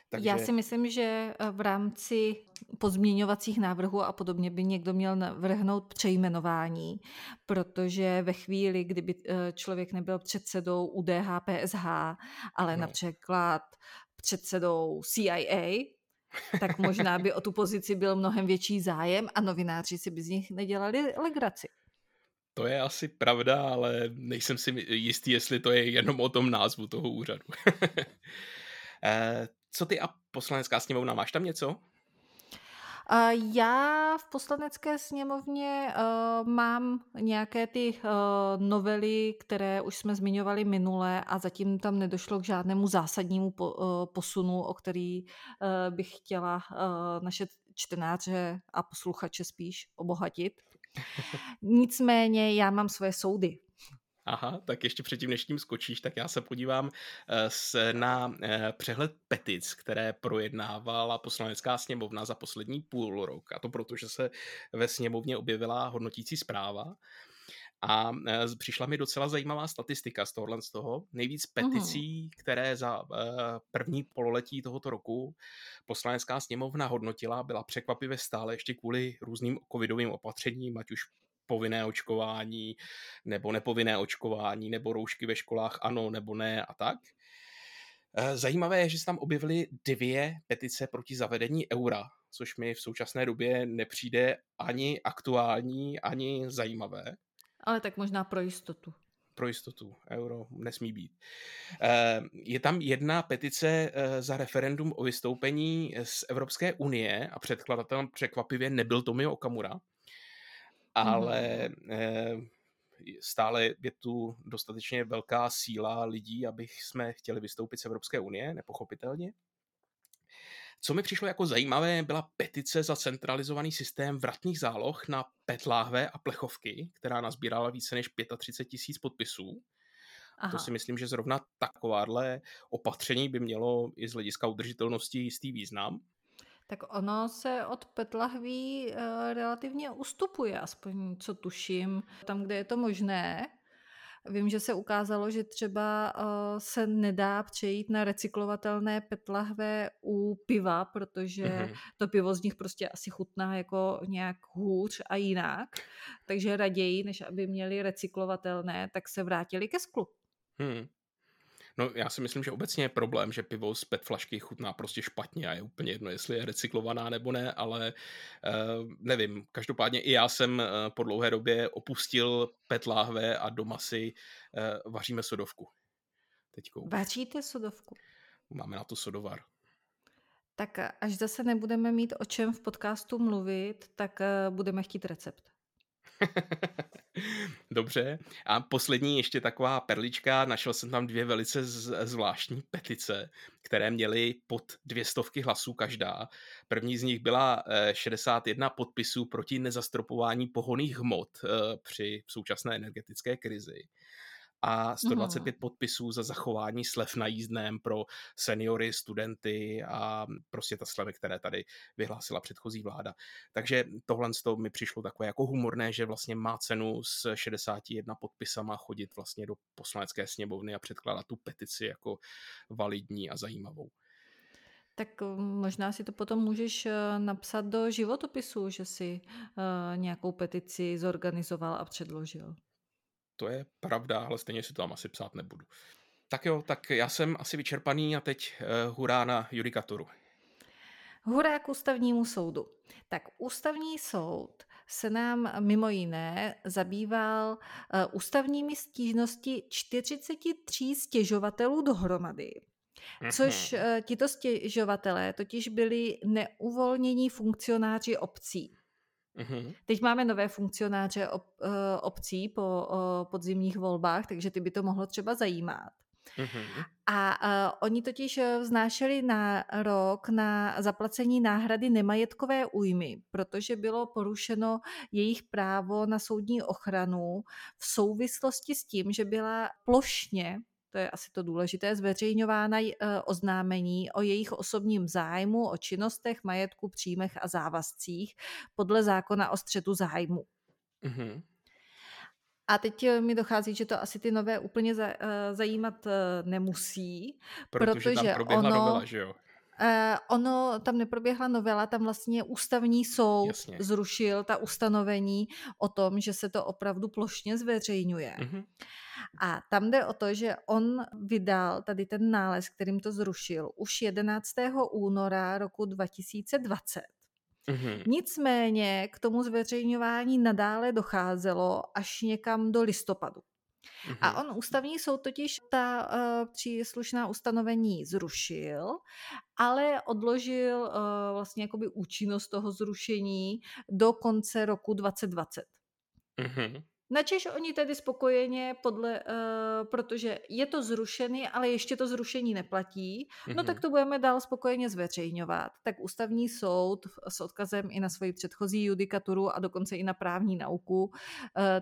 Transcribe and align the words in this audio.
Takže... 0.09 0.29
Já 0.29 0.37
si 0.37 0.51
myslím, 0.51 0.89
že 0.89 1.33
eh, 1.39 1.51
v 1.51 1.61
rámci 1.61 2.35
pozměňovacích 2.77 3.59
návrhů 3.59 4.01
a 4.01 4.11
podobně 4.11 4.51
by 4.51 4.63
někdo 4.63 4.93
měl 4.93 5.15
navrhnout 5.15 5.93
přejmenování, 5.93 6.99
protože 7.45 8.21
ve 8.21 8.33
chvíli, 8.33 8.83
kdyby 8.83 9.15
eh, 9.15 9.51
člověk 9.53 9.93
nebyl 9.93 10.19
předsedou 10.19 10.87
UDH, 10.87 11.27
PSH, 11.45 11.85
ale 12.55 12.77
no. 12.77 12.81
například 12.81 13.61
předsedou 14.15 15.01
CIA, 15.05 15.83
tak 16.59 16.79
možná 16.79 17.19
by 17.19 17.33
o 17.33 17.41
tu 17.41 17.51
pozici 17.51 17.95
byl 17.95 18.15
mnohem 18.15 18.47
větší 18.47 18.81
zájem 18.81 19.27
a 19.35 19.41
novináři 19.41 19.97
si 19.97 20.11
by 20.11 20.21
z 20.21 20.29
nich 20.29 20.51
nedělali 20.51 21.13
legraci. 21.23 21.67
To 22.53 22.67
je 22.67 22.81
asi 22.81 23.07
pravda, 23.07 23.61
ale 23.61 24.09
nejsem 24.13 24.57
si 24.57 24.85
jistý, 24.87 25.31
jestli 25.31 25.59
to 25.59 25.71
je 25.71 25.89
jenom 25.89 26.19
o 26.19 26.29
tom 26.29 26.49
názvu 26.49 26.87
toho 26.87 27.09
úřadu. 27.09 27.45
Co 29.75 29.85
ty 29.85 29.99
a 29.99 30.09
poslanecká 30.31 30.79
sněmovna, 30.79 31.13
máš 31.13 31.31
tam 31.31 31.43
něco? 31.43 31.75
Já 33.53 34.17
v 34.17 34.29
poslanecké 34.31 34.97
sněmovně 34.97 35.93
uh, 35.95 36.47
mám 36.47 36.99
nějaké 37.19 37.67
ty 37.67 37.93
uh, 37.93 38.09
novely, 38.61 39.35
které 39.39 39.81
už 39.81 39.95
jsme 39.95 40.15
zmiňovali 40.15 40.65
minule 40.65 41.23
a 41.23 41.39
zatím 41.39 41.79
tam 41.79 41.99
nedošlo 41.99 42.39
k 42.39 42.43
žádnému 42.43 42.87
zásadnímu 42.87 43.51
po, 43.51 43.71
uh, 43.71 43.85
posunu, 44.05 44.61
o 44.61 44.73
který 44.73 45.25
bych 45.89 46.17
chtěla 46.17 46.63
naše 47.21 47.47
čtenáře 47.73 48.61
a 48.73 48.83
posluchače 48.83 49.43
spíš 49.43 49.89
obohatit. 49.95 50.53
Nicméně 51.61 52.55
já 52.55 52.71
mám 52.71 52.89
svoje 52.89 53.13
soudy. 53.13 53.59
Aha, 54.25 54.61
tak 54.65 54.83
ještě 54.83 55.03
předtím, 55.03 55.29
než 55.29 55.45
tím 55.45 55.59
skočíš, 55.59 56.01
tak 56.01 56.13
já 56.17 56.27
se 56.27 56.41
podívám 56.41 56.91
eh, 57.29 57.93
na 57.93 58.35
eh, 58.41 58.73
přehled 58.77 59.15
petic, 59.27 59.73
které 59.73 60.13
projednávala 60.13 61.17
poslanecká 61.17 61.77
sněmovna 61.77 62.25
za 62.25 62.35
poslední 62.35 62.81
půl 62.81 63.25
rok. 63.25 63.51
A 63.51 63.59
to 63.59 63.69
proto, 63.69 63.95
že 63.95 64.09
se 64.09 64.29
ve 64.73 64.87
sněmovně 64.87 65.37
objevila 65.37 65.87
hodnotící 65.87 66.37
zpráva. 66.37 66.95
A 67.81 68.11
eh, 68.27 68.45
přišla 68.57 68.85
mi 68.85 68.97
docela 68.97 69.29
zajímavá 69.29 69.67
statistika 69.67 70.25
z 70.25 70.33
tohohle 70.33 70.61
z 70.61 70.71
toho. 70.71 71.03
Nejvíc 71.13 71.45
peticí, 71.45 72.19
uhum. 72.19 72.29
které 72.37 72.75
za 72.75 73.03
první 73.71 74.03
pololetí 74.03 74.61
tohoto 74.61 74.89
roku 74.89 75.35
poslanecká 75.85 76.39
sněmovna 76.39 76.87
hodnotila, 76.87 77.43
byla 77.43 77.63
překvapivě 77.63 78.17
stále 78.17 78.53
ještě 78.53 78.73
kvůli 78.73 79.17
různým 79.21 79.59
covidovým 79.71 80.11
opatřením, 80.11 80.77
ať 80.77 80.91
už 80.91 80.99
povinné 81.45 81.85
očkování 81.85 82.75
nebo 83.25 83.51
nepovinné 83.51 83.97
očkování 83.97 84.69
nebo 84.69 84.93
roušky 84.93 85.25
ve 85.25 85.35
školách 85.35 85.79
ano 85.81 86.09
nebo 86.09 86.35
ne 86.35 86.65
a 86.65 86.73
tak. 86.73 86.97
Eh, 88.17 88.37
zajímavé 88.37 88.79
je, 88.79 88.89
že 88.89 88.99
se 88.99 89.05
tam 89.05 89.17
objevily 89.17 89.67
dvě 89.85 90.33
petice 90.47 90.87
proti 90.87 91.15
zavedení 91.15 91.71
eura, 91.73 92.03
což 92.31 92.57
mi 92.57 92.73
v 92.73 92.81
současné 92.81 93.25
době 93.25 93.65
nepřijde 93.65 94.37
ani 94.59 95.01
aktuální, 95.01 95.99
ani 95.99 96.43
zajímavé. 96.47 97.15
Ale 97.59 97.81
tak 97.81 97.97
možná 97.97 98.23
pro 98.23 98.41
jistotu. 98.41 98.93
Pro 99.35 99.47
jistotu. 99.47 99.95
Euro 100.11 100.47
nesmí 100.49 100.93
být. 100.93 101.11
Eh, 101.81 102.21
je 102.33 102.59
tam 102.59 102.81
jedna 102.81 103.23
petice 103.23 103.91
eh, 103.93 104.21
za 104.21 104.37
referendum 104.37 104.93
o 104.95 105.03
vystoupení 105.03 105.95
z 106.03 106.25
Evropské 106.29 106.73
unie 106.73 107.27
a 107.27 107.39
předkladatelem 107.39 108.07
překvapivě 108.07 108.69
nebyl 108.69 109.01
Tomio 109.01 109.31
Okamura, 109.31 109.79
ale 110.95 111.69
mm-hmm. 111.69 112.49
stále 113.21 113.63
je 113.63 113.91
tu 113.99 114.37
dostatečně 114.45 115.03
velká 115.03 115.49
síla 115.49 116.05
lidí, 116.05 116.47
abych 116.47 116.83
jsme 116.83 117.13
chtěli 117.13 117.39
vystoupit 117.39 117.77
z 117.77 117.85
Evropské 117.85 118.19
unie, 118.19 118.53
nepochopitelně. 118.53 119.33
Co 120.81 120.93
mi 120.93 121.03
přišlo 121.03 121.27
jako 121.27 121.45
zajímavé, 121.45 122.03
byla 122.03 122.29
petice 122.37 122.83
za 122.83 122.95
centralizovaný 122.95 123.71
systém 123.71 124.17
vratných 124.17 124.59
záloh 124.59 125.07
na 125.07 125.25
petláhve 125.45 126.09
a 126.09 126.17
plechovky, 126.17 126.89
která 126.93 127.21
nazbírala 127.21 127.69
více 127.69 127.95
než 127.95 128.09
35 128.37 128.69
tisíc 128.69 128.97
podpisů. 128.97 129.61
Aha. 130.37 130.51
To 130.51 130.59
si 130.59 130.71
myslím, 130.71 130.97
že 130.97 131.07
zrovna 131.07 131.45
takováhle 131.57 132.41
opatření 132.69 133.29
by 133.29 133.39
mělo 133.39 133.91
i 133.95 134.07
z 134.07 134.13
hlediska 134.13 134.47
udržitelnosti 134.47 135.19
jistý 135.19 135.51
význam. 135.51 135.99
Tak 136.67 136.95
ono 136.95 137.29
se 137.29 137.65
od 137.65 137.85
petlahví 137.85 138.87
uh, 138.87 138.97
relativně 139.33 139.91
ustupuje, 139.91 140.59
aspoň 140.59 141.17
co 141.17 141.33
tuším, 141.33 142.03
tam, 142.25 142.43
kde 142.43 142.55
je 142.55 142.63
to 142.63 142.77
možné. 142.77 143.47
Vím, 144.29 144.49
že 144.49 144.59
se 144.59 144.73
ukázalo, 144.73 145.29
že 145.29 145.43
třeba 145.43 146.13
uh, 146.15 146.23
se 146.57 146.87
nedá 146.87 147.43
přejít 147.43 147.89
na 147.89 148.03
recyklovatelné 148.03 149.01
petlahve 149.01 149.89
u 150.03 150.35
piva, 150.35 150.85
protože 150.85 151.45
mm-hmm. 151.45 151.75
to 151.97 152.07
pivo 152.07 152.33
z 152.33 152.43
nich 152.43 152.55
prostě 152.55 152.89
asi 152.89 153.09
chutná 153.09 153.57
jako 153.57 153.99
nějak 154.07 154.37
hůř 154.53 155.01
a 155.09 155.15
jinak. 155.15 155.69
Takže 156.25 156.57
raději, 156.57 157.03
než 157.03 157.21
aby 157.21 157.47
měli 157.47 157.81
recyklovatelné, 157.81 158.89
tak 158.93 159.09
se 159.09 159.23
vrátili 159.23 159.67
ke 159.67 159.79
sklu. 159.79 160.07
Hmm. 160.59 160.87
No 161.77 161.91
já 161.95 162.09
si 162.09 162.21
myslím, 162.21 162.43
že 162.43 162.51
obecně 162.51 162.83
je 162.83 162.89
problém, 162.89 163.31
že 163.31 163.43
pivo 163.43 163.75
z 163.75 163.85
PET 163.85 164.03
flašky 164.03 164.39
chutná 164.39 164.73
prostě 164.73 165.01
špatně 165.01 165.47
a 165.47 165.53
je 165.53 165.61
úplně 165.61 165.91
jedno, 165.91 166.09
jestli 166.09 166.37
je 166.37 166.45
recyklovaná 166.45 167.09
nebo 167.09 167.31
ne, 167.31 167.53
ale 167.53 167.93
uh, 167.93 168.91
nevím. 168.99 169.47
Každopádně 169.51 170.01
i 170.01 170.11
já 170.11 170.29
jsem 170.29 170.59
uh, 170.59 170.65
po 170.89 171.03
dlouhé 171.03 171.31
době 171.31 171.69
opustil 171.69 172.49
PET 172.67 172.87
láhve 172.87 173.37
a 173.37 173.49
doma 173.49 173.77
si 173.77 174.13
uh, 174.83 174.93
vaříme 174.93 175.23
sodovku. 175.23 175.67
Teďkou. 176.51 176.89
Vaříte 176.89 177.41
sodovku? 177.41 177.95
Máme 178.49 178.75
na 178.75 178.83
to 178.83 178.95
sodovar. 178.95 179.39
Tak 180.55 180.79
až 181.01 181.17
zase 181.17 181.43
nebudeme 181.43 181.91
mít 181.91 182.13
o 182.19 182.25
čem 182.25 182.53
v 182.53 182.61
podcastu 182.61 183.19
mluvit, 183.19 183.91
tak 183.95 184.19
budeme 184.49 184.83
chtít 184.83 185.05
recept. 185.05 185.43
Dobře. 187.71 188.19
A 188.45 188.59
poslední 188.59 189.17
ještě 189.17 189.41
taková 189.41 189.81
perlička. 189.81 190.45
Našel 190.45 190.73
jsem 190.73 190.89
tam 190.91 191.07
dvě 191.07 191.25
velice 191.25 191.63
zvláštní 192.05 192.63
petice, 192.71 193.29
které 193.61 193.91
měly 193.91 194.35
pod 194.47 194.63
dvě 194.85 195.05
stovky 195.05 195.41
hlasů 195.41 195.73
každá. 195.73 196.29
První 196.67 196.97
z 196.97 197.03
nich 197.03 197.19
byla 197.19 197.63
61 197.93 198.67
eh, 198.67 198.73
podpisů 198.77 199.25
proti 199.25 199.59
nezastropování 199.59 200.47
pohoných 200.47 200.97
hmot 200.97 201.29
eh, 201.43 201.47
při 201.83 202.23
současné 202.27 202.75
energetické 202.75 203.37
krizi 203.37 203.87
a 204.67 204.97
125 204.97 205.55
mm. 205.55 205.59
podpisů 205.59 206.11
za 206.11 206.23
zachování 206.23 206.85
slev 206.85 207.15
na 207.15 207.27
jízdném 207.27 207.79
pro 207.79 208.05
seniory, 208.35 208.93
studenty 208.93 209.83
a 209.83 210.27
prostě 210.49 210.77
ta 210.77 210.85
slevy, 210.85 211.13
které 211.13 211.39
tady 211.39 211.65
vyhlásila 211.97 212.41
předchozí 212.41 212.81
vláda. 212.81 213.13
Takže 213.53 213.83
tohle 214.05 214.29
to 214.43 214.55
mi 214.55 214.69
přišlo 214.69 215.01
takové 215.01 215.27
jako 215.27 215.45
humorné, 215.45 215.93
že 215.93 216.05
vlastně 216.05 216.35
má 216.35 216.57
cenu 216.57 217.03
s 217.03 217.35
61 217.35 218.15
podpisama 218.15 218.77
chodit 218.77 219.15
vlastně 219.15 219.45
do 219.45 219.55
poslanecké 219.75 220.27
sněmovny 220.27 220.75
a 220.75 220.79
předkládat 220.79 221.25
tu 221.25 221.35
petici 221.35 221.85
jako 221.85 222.17
validní 222.69 223.29
a 223.29 223.37
zajímavou. 223.37 223.89
Tak 224.95 225.21
možná 225.37 225.91
si 225.91 226.03
to 226.03 226.11
potom 226.11 226.39
můžeš 226.39 226.85
eh, 226.85 227.19
napsat 227.19 227.65
do 227.65 227.91
životopisu, 227.91 228.69
že 228.69 228.85
si 228.85 229.21
uh, 229.21 229.97
nějakou 229.97 230.31
petici 230.31 230.97
zorganizoval 230.97 231.75
a 231.75 231.85
předložil. 231.85 232.55
To 233.35 233.47
je 233.47 233.65
pravda, 233.79 234.19
ale 234.19 234.37
stejně 234.37 234.63
si 234.63 234.73
to 234.73 234.81
tam 234.81 234.93
asi 234.93 235.09
psát 235.09 235.35
nebudu. 235.35 235.65
Tak 236.27 236.45
jo, 236.45 236.63
tak 236.67 236.89
já 236.89 237.09
jsem 237.09 237.35
asi 237.39 237.57
vyčerpaný 237.57 238.15
a 238.15 238.21
teď 238.21 238.53
uh, 238.61 238.95
hurá 238.97 239.25
na 239.25 239.47
judikaturu. 239.51 240.07
Hurá 241.23 241.59
k 241.59 241.69
ústavnímu 241.69 242.25
soudu. 242.25 242.67
Tak 243.09 243.23
ústavní 243.37 243.99
soud 243.99 244.63
se 244.87 245.09
nám 245.09 245.51
mimo 245.59 245.89
jiné 245.89 246.55
zabýval 246.65 247.51
uh, 247.51 247.57
ústavními 248.11 248.75
stížnosti 248.75 249.63
43 249.69 250.95
stěžovatelů 250.95 251.81
dohromady. 251.81 252.51
Což 253.31 253.73
uh, 253.73 253.79
tito 254.01 254.27
stěžovatelé 254.27 255.33
totiž 255.33 255.67
byli 255.67 256.17
neuvolnění 256.25 257.29
funkcionáři 257.29 258.17
obcí. 258.17 258.77
Mm-hmm. 259.37 259.73
Teď 259.85 260.01
máme 260.01 260.25
nové 260.25 260.47
funkcionáře 260.47 261.29
ob, 261.29 261.45
uh, 261.61 261.69
obcí 262.01 262.49
po 262.49 262.87
podzimních 263.31 263.77
volbách, 263.77 264.27
takže 264.27 264.51
ty 264.51 264.59
by 264.59 264.71
to 264.71 264.83
mohlo 264.83 265.07
třeba 265.07 265.35
zajímat. 265.35 265.89
Mm-hmm. 266.37 266.83
A 267.05 267.43
uh, 267.43 267.77
oni 267.81 268.01
totiž 268.01 268.39
vznášeli 268.61 269.21
na 269.21 269.63
rok 269.81 270.29
na 270.29 270.81
zaplacení 270.81 271.41
náhrady 271.41 271.89
nemajetkové 271.89 272.65
újmy, 272.65 273.21
protože 273.31 273.75
bylo 273.75 274.05
porušeno 274.05 274.79
jejich 275.11 275.43
právo 275.43 276.05
na 276.05 276.19
soudní 276.19 276.61
ochranu 276.61 277.43
v 277.77 277.85
souvislosti 277.85 278.75
s 278.75 278.85
tím, 278.85 279.11
že 279.11 279.25
byla 279.25 279.69
plošně 279.83 280.59
to 280.95 280.99
je 280.99 281.09
asi 281.09 281.31
to 281.31 281.43
důležité, 281.43 281.95
zveřejňována 281.95 282.79
eh, 282.79 283.21
oznámení 283.25 284.11
o 284.11 284.21
jejich 284.21 284.51
osobním 284.51 285.07
zájmu, 285.07 285.69
o 285.69 285.77
činnostech, 285.77 286.43
majetku, 286.43 286.89
příjmech 286.89 287.37
a 287.41 287.47
závazcích 287.47 288.35
podle 288.75 289.03
zákona 289.03 289.49
o 289.49 289.57
střetu 289.57 289.93
zájmu. 289.93 290.45
Mm-hmm. 291.03 291.41
A 292.67 292.77
teď 292.77 293.03
eh, 293.03 293.21
mi 293.21 293.35
dochází, 293.35 293.75
že 293.75 293.85
to 293.85 294.01
asi 294.01 294.19
ty 294.19 294.31
nové 294.31 294.59
úplně 294.59 294.93
eh, 294.99 295.17
zajímat 295.55 296.07
nemusí, 296.43 297.39
protože, 297.69 297.93
protože 297.93 298.35
tam 298.47 298.57
ono, 298.57 298.69
novela, 298.69 299.05
že 299.05 299.17
jo? 299.17 299.33
Uh, 299.81 300.17
ono 300.29 300.79
tam 300.79 300.97
neproběhla 300.97 301.47
novela, 301.47 301.87
tam 301.87 302.03
vlastně 302.03 302.43
ústavní 302.43 303.05
soud 303.05 303.47
Jasně. 303.47 303.77
zrušil 303.79 304.43
ta 304.43 304.57
ustanovení 304.57 305.47
o 305.77 305.89
tom, 305.89 306.19
že 306.19 306.33
se 306.33 306.49
to 306.49 306.65
opravdu 306.65 307.07
plošně 307.07 307.57
zveřejňuje. 307.57 308.35
Mm-hmm. 308.39 308.63
A 309.41 309.61
tam 309.69 309.91
jde 309.91 310.05
o 310.05 310.13
to, 310.13 310.33
že 310.33 310.55
on 310.65 311.05
vydal 311.13 311.81
tady 311.81 312.05
ten 312.05 312.31
nález, 312.31 312.69
kterým 312.69 312.99
to 312.99 313.11
zrušil, 313.11 313.71
už 313.75 314.01
11. 314.01 314.47
února 314.91 315.57
roku 315.57 315.85
2020. 315.85 317.01
Mm-hmm. 317.67 318.03
Nicméně 318.07 319.09
k 319.11 319.19
tomu 319.19 319.43
zveřejňování 319.43 320.37
nadále 320.37 320.91
docházelo 320.91 321.97
až 321.97 322.21
někam 322.21 322.71
do 322.71 322.83
listopadu. 322.83 323.41
Mm-hmm. 324.07 324.17
A 324.21 324.39
on 324.41 324.57
ústavní 324.57 324.99
soud 324.99 325.17
totiž 325.17 325.59
ta 325.71 326.07
uh, 326.07 326.51
příslušná 326.53 327.27
ustanovení 327.27 328.05
zrušil, 328.05 328.97
ale 329.57 330.01
odložil 330.01 330.79
uh, 330.81 330.91
vlastně 331.33 331.63
jakoby 331.63 331.87
účinnost 331.87 332.47
toho 332.47 332.71
zrušení 332.71 333.59
do 333.89 334.13
konce 334.13 334.65
roku 334.65 334.93
2020. 334.93 335.63
Mm-hmm. 336.41 336.83
Načež 337.09 337.45
oni 337.55 337.73
tedy 337.73 337.95
spokojeně, 337.95 338.75
podle, 338.83 339.19
uh, 339.19 339.87
protože 339.87 340.39
je 340.49 340.65
to 340.65 340.83
zrušený, 340.83 341.47
ale 341.47 341.69
ještě 341.69 341.97
to 341.97 342.07
zrušení 342.07 342.53
neplatí, 342.53 343.27
mm-hmm. 343.27 343.55
no 343.55 343.63
tak 343.63 343.75
mhm. 343.75 343.81
to 343.81 343.89
budeme 343.89 344.19
dál 344.19 344.41
spokojeně 344.41 344.89
zveřejňovat. 344.89 345.71
Tak 345.83 345.95
ústavní 345.99 346.49
soud 346.49 346.99
s 347.29 347.41
odkazem 347.41 347.87
i 347.91 347.99
na 347.99 348.09
svoji 348.09 348.33
předchozí 348.33 348.83
judikaturu 348.83 349.49
a 349.49 349.59
dokonce 349.59 349.97
i 349.97 350.03
na 350.03 350.13
právní 350.13 350.55
nauku, 350.55 351.03
uh, 351.03 351.11